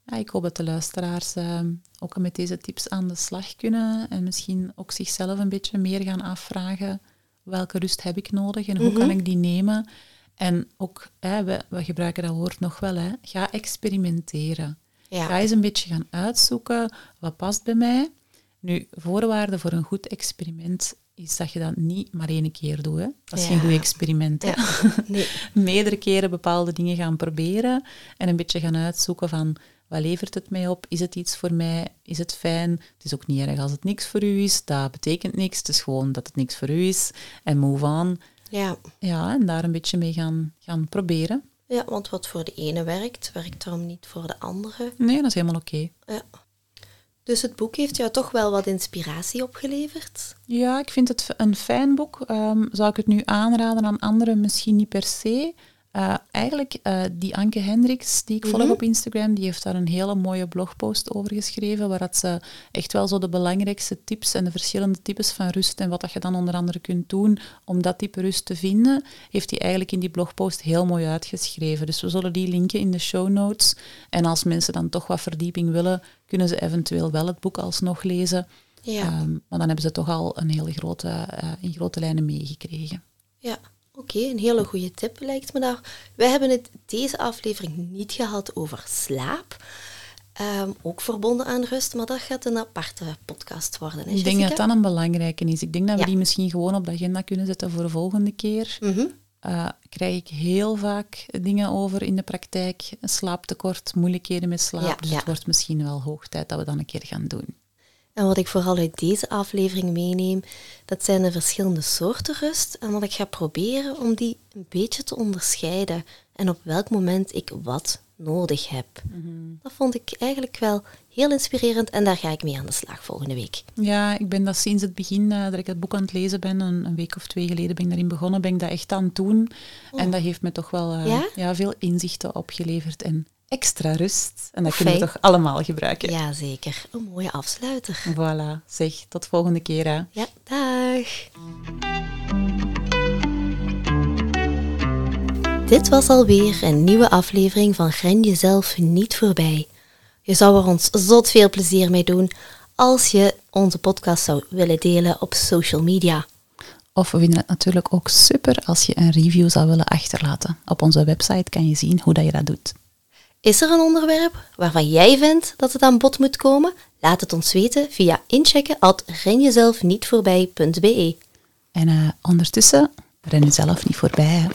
Ja, 0.06 0.16
ik 0.16 0.28
hoop 0.28 0.42
dat 0.42 0.56
de 0.56 0.64
luisteraars 0.64 1.34
eh, 1.34 1.60
ook 1.98 2.16
met 2.16 2.34
deze 2.34 2.58
tips 2.58 2.88
aan 2.88 3.08
de 3.08 3.14
slag 3.14 3.56
kunnen 3.56 4.08
en 4.10 4.22
misschien 4.22 4.72
ook 4.74 4.92
zichzelf 4.92 5.38
een 5.38 5.48
beetje 5.48 5.78
meer 5.78 6.02
gaan 6.02 6.20
afvragen 6.22 7.00
welke 7.42 7.78
rust 7.78 8.02
heb 8.02 8.16
ik 8.16 8.30
nodig 8.30 8.68
en 8.68 8.76
hoe 8.76 8.92
kan 8.92 9.10
ik 9.10 9.24
die 9.24 9.36
nemen. 9.36 9.88
En 10.34 10.70
ook, 10.76 11.08
hè, 11.20 11.44
we, 11.44 11.60
we 11.68 11.84
gebruiken 11.84 12.22
dat 12.22 12.34
woord 12.34 12.60
nog 12.60 12.80
wel, 12.80 12.94
hè, 12.94 13.10
ga 13.22 13.52
experimenteren. 13.52 14.78
Ja. 15.14 15.26
Ga 15.26 15.38
eens 15.40 15.50
een 15.50 15.60
beetje 15.60 15.88
gaan 15.88 16.06
uitzoeken 16.10 16.94
wat 17.20 17.36
past 17.36 17.64
bij 17.64 17.74
mij. 17.74 18.10
Nu, 18.60 18.86
voorwaarde 18.90 19.58
voor 19.58 19.72
een 19.72 19.82
goed 19.82 20.06
experiment 20.06 20.94
is 21.14 21.36
dat 21.36 21.52
je 21.52 21.58
dat 21.58 21.76
niet 21.76 22.12
maar 22.14 22.28
één 22.28 22.50
keer 22.52 22.82
doet. 22.82 22.98
Hè. 22.98 23.06
Dat 23.24 23.38
is 23.38 23.44
Ja. 23.44 23.50
geen 23.50 23.60
goed 23.60 23.70
experiment. 23.70 24.42
Ja. 24.42 24.54
Nee. 25.06 25.26
Meerdere 25.52 25.96
keren 25.96 26.30
bepaalde 26.30 26.72
dingen 26.72 26.96
gaan 26.96 27.16
proberen 27.16 27.82
en 28.16 28.28
een 28.28 28.36
beetje 28.36 28.60
gaan 28.60 28.76
uitzoeken 28.76 29.28
van 29.28 29.56
wat 29.88 30.00
levert 30.00 30.34
het 30.34 30.50
mij 30.50 30.68
op? 30.68 30.86
Is 30.88 31.00
het 31.00 31.14
iets 31.14 31.36
voor 31.36 31.54
mij? 31.54 31.86
Is 32.02 32.18
het 32.18 32.34
fijn? 32.34 32.70
Het 32.70 33.04
is 33.04 33.14
ook 33.14 33.26
niet 33.26 33.46
erg 33.46 33.58
als 33.58 33.70
het 33.70 33.84
niks 33.84 34.06
voor 34.06 34.22
u 34.22 34.42
is. 34.42 34.64
Dat 34.64 34.90
betekent 34.90 35.36
niks. 35.36 35.58
Het 35.58 35.68
is 35.68 35.82
gewoon 35.82 36.12
dat 36.12 36.26
het 36.26 36.36
niks 36.36 36.56
voor 36.56 36.70
u 36.70 36.82
is. 36.86 37.10
En 37.42 37.58
move 37.58 37.84
on. 37.84 38.20
Ja. 38.50 38.76
Ja, 38.98 39.32
en 39.34 39.46
daar 39.46 39.64
een 39.64 39.72
beetje 39.72 39.98
mee 39.98 40.12
gaan, 40.12 40.54
gaan 40.58 40.88
proberen. 40.88 41.42
Ja, 41.66 41.84
want 41.84 42.08
wat 42.08 42.26
voor 42.26 42.44
de 42.44 42.54
ene 42.54 42.84
werkt, 42.84 43.30
werkt 43.32 43.64
daarom 43.64 43.86
niet 43.86 44.06
voor 44.06 44.26
de 44.26 44.40
andere. 44.40 44.92
Nee, 44.96 45.16
dat 45.16 45.26
is 45.26 45.34
helemaal 45.34 45.60
oké. 45.60 45.88
Ja. 46.06 46.22
Dus 47.22 47.42
het 47.42 47.56
boek 47.56 47.76
heeft 47.76 47.96
jou 47.96 48.10
toch 48.10 48.30
wel 48.30 48.50
wat 48.50 48.66
inspiratie 48.66 49.42
opgeleverd? 49.42 50.34
Ja, 50.46 50.78
ik 50.78 50.90
vind 50.90 51.08
het 51.08 51.28
een 51.36 51.56
fijn 51.56 51.94
boek. 51.94 52.20
Ehm, 52.20 52.66
zou 52.70 52.90
ik 52.90 52.96
het 52.96 53.06
nu 53.06 53.22
aanraden 53.24 53.84
aan 53.84 53.98
anderen? 53.98 54.40
Misschien 54.40 54.76
niet 54.76 54.88
per 54.88 55.02
se. 55.02 55.54
Eh, 55.94 56.14
eigenlijk, 56.30 56.76
eh, 56.82 57.02
die 57.12 57.36
Anke 57.36 57.58
Hendricks, 57.58 58.24
die 58.24 58.36
ik 58.36 58.46
volg 58.46 58.70
op 58.70 58.82
Instagram, 58.82 59.34
die 59.34 59.44
heeft 59.44 59.62
daar 59.62 59.74
een 59.74 59.88
hele 59.88 60.14
mooie 60.14 60.48
blogpost 60.48 61.10
over 61.10 61.34
geschreven, 61.34 61.88
waar 61.88 61.98
dat 61.98 62.16
ze 62.16 62.40
echt 62.70 62.92
wel 62.92 63.08
zo 63.08 63.18
de 63.18 63.28
belangrijkste 63.28 64.04
tips 64.04 64.34
en 64.34 64.44
de 64.44 64.50
verschillende 64.50 65.02
types 65.02 65.30
van 65.30 65.48
rust 65.48 65.80
en 65.80 65.88
wat 65.88 66.00
dat 66.00 66.12
je 66.12 66.20
dan 66.20 66.34
onder 66.34 66.54
andere 66.54 66.78
kunt 66.78 67.08
doen 67.08 67.38
om 67.64 67.82
dat 67.82 67.98
type 67.98 68.20
rust 68.20 68.44
te 68.44 68.56
vinden, 68.56 69.04
heeft 69.30 69.50
hij 69.50 69.58
eigenlijk 69.58 69.92
in 69.92 70.00
die 70.00 70.10
blogpost 70.10 70.62
heel 70.62 70.86
mooi 70.86 71.06
uitgeschreven. 71.06 71.86
Dus 71.86 72.00
we 72.00 72.08
zullen 72.08 72.32
die 72.32 72.48
linken 72.48 72.80
in 72.80 72.90
de 72.90 72.98
show 72.98 73.28
notes. 73.28 73.76
En 74.10 74.24
als 74.24 74.44
mensen 74.44 74.72
dan 74.72 74.88
toch 74.88 75.06
wat 75.06 75.20
verdieping 75.20 75.70
willen, 75.70 76.02
kunnen 76.26 76.48
ze 76.48 76.60
eventueel 76.60 77.10
wel 77.10 77.26
het 77.26 77.40
boek 77.40 77.58
alsnog 77.58 78.02
lezen. 78.02 78.46
Ja. 78.82 79.02
Ehm, 79.02 79.30
maar 79.30 79.58
dan 79.58 79.66
hebben 79.66 79.82
ze 79.82 79.90
toch 79.90 80.08
al 80.08 80.38
een 80.38 80.50
hele 80.50 80.72
grote, 80.72 81.08
eh, 81.08 81.52
in 81.60 81.72
grote 81.72 82.00
lijnen 82.00 82.24
meegekregen. 82.24 83.02
Ja, 83.38 83.58
oké, 83.94 84.18
een 84.18 84.38
hele 84.38 84.64
goede 84.64 84.90
tip 84.90 85.20
lijkt 85.20 85.52
me 85.52 85.60
daar. 85.60 85.80
Wij 86.14 86.28
hebben 86.30 86.50
het 86.50 86.70
deze 86.86 87.18
aflevering 87.18 87.90
niet 87.90 88.12
gehad 88.12 88.56
over 88.56 88.84
slaap. 88.88 89.56
Ehm, 90.32 90.70
ook 90.82 91.00
verbonden 91.00 91.46
aan 91.46 91.64
rust, 91.64 91.94
maar 91.94 92.06
dat 92.06 92.18
gaat 92.20 92.44
een 92.44 92.58
aparte 92.58 93.04
podcast 93.24 93.78
worden. 93.78 93.98
Hè, 94.04 94.10
Ik 94.10 94.24
denk 94.24 94.40
dat 94.40 94.56
dat 94.56 94.70
een 94.70 94.80
belangrijke 94.82 95.44
is. 95.44 95.62
Ik 95.62 95.72
denk 95.72 95.86
dat 95.86 95.94
we 95.94 96.00
Ja. 96.00 96.06
die 96.06 96.16
misschien 96.16 96.50
gewoon 96.50 96.74
op 96.74 96.84
de 96.84 96.90
agenda 96.90 97.20
kunnen 97.20 97.46
zetten 97.46 97.70
voor 97.70 97.82
de 97.82 97.88
volgende 97.88 98.32
keer. 98.32 98.76
Mhm. 98.80 99.06
Eh, 99.40 99.68
krijg 99.88 100.16
ik 100.16 100.28
heel 100.28 100.76
vaak 100.76 101.26
dingen 101.40 101.68
over 101.68 102.02
in 102.02 102.16
de 102.16 102.22
praktijk. 102.22 102.90
Slaaptekort, 103.00 103.94
moeilijkheden 103.94 104.48
met 104.48 104.60
slaap. 104.60 104.82
Ja, 104.82 104.96
dus 104.96 105.10
ja. 105.10 105.16
het 105.16 105.24
wordt 105.26 105.46
misschien 105.46 105.82
wel 105.82 106.02
hoog 106.02 106.28
tijd 106.28 106.48
dat 106.48 106.58
we 106.58 106.64
dat 106.64 106.78
een 106.78 106.84
keer 106.84 107.02
gaan 107.06 107.26
doen. 107.26 107.44
En 108.14 108.26
wat 108.26 108.36
ik 108.36 108.48
vooral 108.48 108.76
uit 108.76 108.98
deze 108.98 109.28
aflevering 109.28 109.92
meeneem, 109.92 110.40
dat 110.84 111.04
zijn 111.04 111.22
de 111.22 111.32
verschillende 111.32 111.80
soorten 111.80 112.34
rust. 112.40 112.74
En 112.74 112.90
wat 112.90 113.02
ik 113.02 113.12
ga 113.12 113.24
proberen 113.24 113.98
om 113.98 114.14
die 114.14 114.38
een 114.52 114.66
beetje 114.68 115.04
te 115.04 115.16
onderscheiden. 115.16 116.04
En 116.32 116.48
op 116.48 116.58
welk 116.62 116.90
moment 116.90 117.34
ik 117.34 117.50
wat 117.62 118.02
nodig 118.16 118.68
heb. 118.68 118.86
Dat 119.62 119.72
vond 119.72 119.94
ik 119.94 120.16
eigenlijk 120.18 120.56
wel 120.58 120.82
heel 121.08 121.30
inspirerend 121.30 121.90
en 121.90 122.04
daar 122.04 122.16
ga 122.16 122.30
ik 122.30 122.42
mee 122.42 122.58
aan 122.58 122.66
de 122.66 122.72
slag 122.72 123.04
volgende 123.04 123.34
week. 123.34 123.64
Ja, 123.74 124.18
ik 124.18 124.28
ben 124.28 124.44
dat 124.44 124.56
sinds 124.56 124.82
het 124.82 124.94
begin 124.94 125.32
eh, 125.32 125.44
dat 125.44 125.58
ik 125.58 125.66
het 125.66 125.80
boek 125.80 125.94
aan 125.94 126.02
het 126.02 126.12
lezen 126.12 126.40
ben, 126.40 126.60
een, 126.60 126.84
een 126.84 126.94
week 126.94 127.16
of 127.16 127.26
twee 127.26 127.46
geleden 127.46 127.74
ben 127.74 127.84
ik 127.84 127.90
daarin 127.90 128.08
begonnen, 128.08 128.40
ben 128.40 128.52
ik 128.52 128.60
dat 128.60 128.70
echt 128.70 128.92
aan 128.92 129.04
het 129.04 129.14
doen. 129.14 129.50
En 129.92 130.10
dat 130.10 130.20
heeft 130.20 130.42
me 130.42 130.52
toch 130.52 130.70
wel 130.70 130.92
eh, 130.92 131.06
Ja? 131.06 131.28
ja, 131.34 131.54
veel 131.54 131.74
inzichten 131.78 132.34
opgeleverd 132.34 133.02
en 133.02 133.26
extra 133.48 133.92
rust. 133.92 134.48
En 134.52 134.64
dat 134.64 134.76
kunnen 134.76 134.94
we 134.94 135.00
toch 135.00 135.16
allemaal 135.20 135.62
gebruiken. 135.62 136.10
Jazeker, 136.10 136.84
een 136.90 137.08
mooie 137.12 137.32
afsluiter. 137.32 138.04
Voilà, 138.14 138.64
zeg, 138.66 138.94
tot 139.08 139.26
volgende 139.26 139.60
keer. 139.60 139.84
Hè. 139.84 140.00
Ja, 140.10 140.26
dag. 140.44 141.08
Dit 145.68 145.88
was 145.88 146.08
alweer 146.08 146.62
een 146.62 146.84
nieuwe 146.84 147.10
aflevering 147.10 147.76
van 147.76 147.90
Ren 148.00 148.22
jezelf 148.22 148.78
niet 148.78 149.16
voorbij. 149.16 149.66
Je 150.22 150.34
zou 150.34 150.56
er 150.56 150.66
ons 150.66 150.88
zot 150.90 151.30
veel 151.30 151.50
plezier 151.50 151.90
mee 151.90 152.04
doen 152.04 152.30
als 152.74 153.10
je 153.10 153.34
onze 153.50 153.78
podcast 153.78 154.24
zou 154.24 154.44
willen 154.48 154.80
delen 154.80 155.20
op 155.20 155.34
social 155.34 155.82
media. 155.82 156.26
Of 156.92 157.10
we 157.10 157.18
vinden 157.18 157.38
het 157.38 157.48
natuurlijk 157.48 157.94
ook 157.94 158.08
super 158.08 158.56
als 158.64 158.86
je 158.86 158.98
een 158.98 159.10
review 159.10 159.50
zou 159.50 159.68
willen 159.68 159.84
achterlaten. 159.84 160.58
Op 160.64 160.82
onze 160.82 161.04
website 161.04 161.50
kan 161.50 161.68
je 161.68 161.76
zien 161.76 162.00
hoe 162.02 162.14
dat 162.14 162.24
je 162.24 162.32
dat 162.32 162.46
doet. 162.46 162.72
Is 163.44 163.60
er 163.62 163.70
een 163.70 163.80
onderwerp 163.80 164.44
waarvan 164.56 164.88
jij 164.88 165.18
vindt 165.18 165.54
dat 165.56 165.72
het 165.72 165.82
aan 165.82 165.98
bod 165.98 166.18
moet 166.18 166.36
komen? 166.36 166.72
Laat 167.00 167.20
het 167.20 167.32
ons 167.32 167.52
weten 167.52 167.86
via 167.90 168.22
inchecken 168.26 168.76
at 168.78 169.04
renjezelfnietvoorbij.be. 169.24 171.16
En 171.72 171.88
uh, 171.88 172.08
ondertussen, 172.22 172.90
ren 173.20 173.42
jezelf 173.42 173.86
niet 173.86 173.96
voorbij. 173.96 174.24
Hè. 174.24 174.46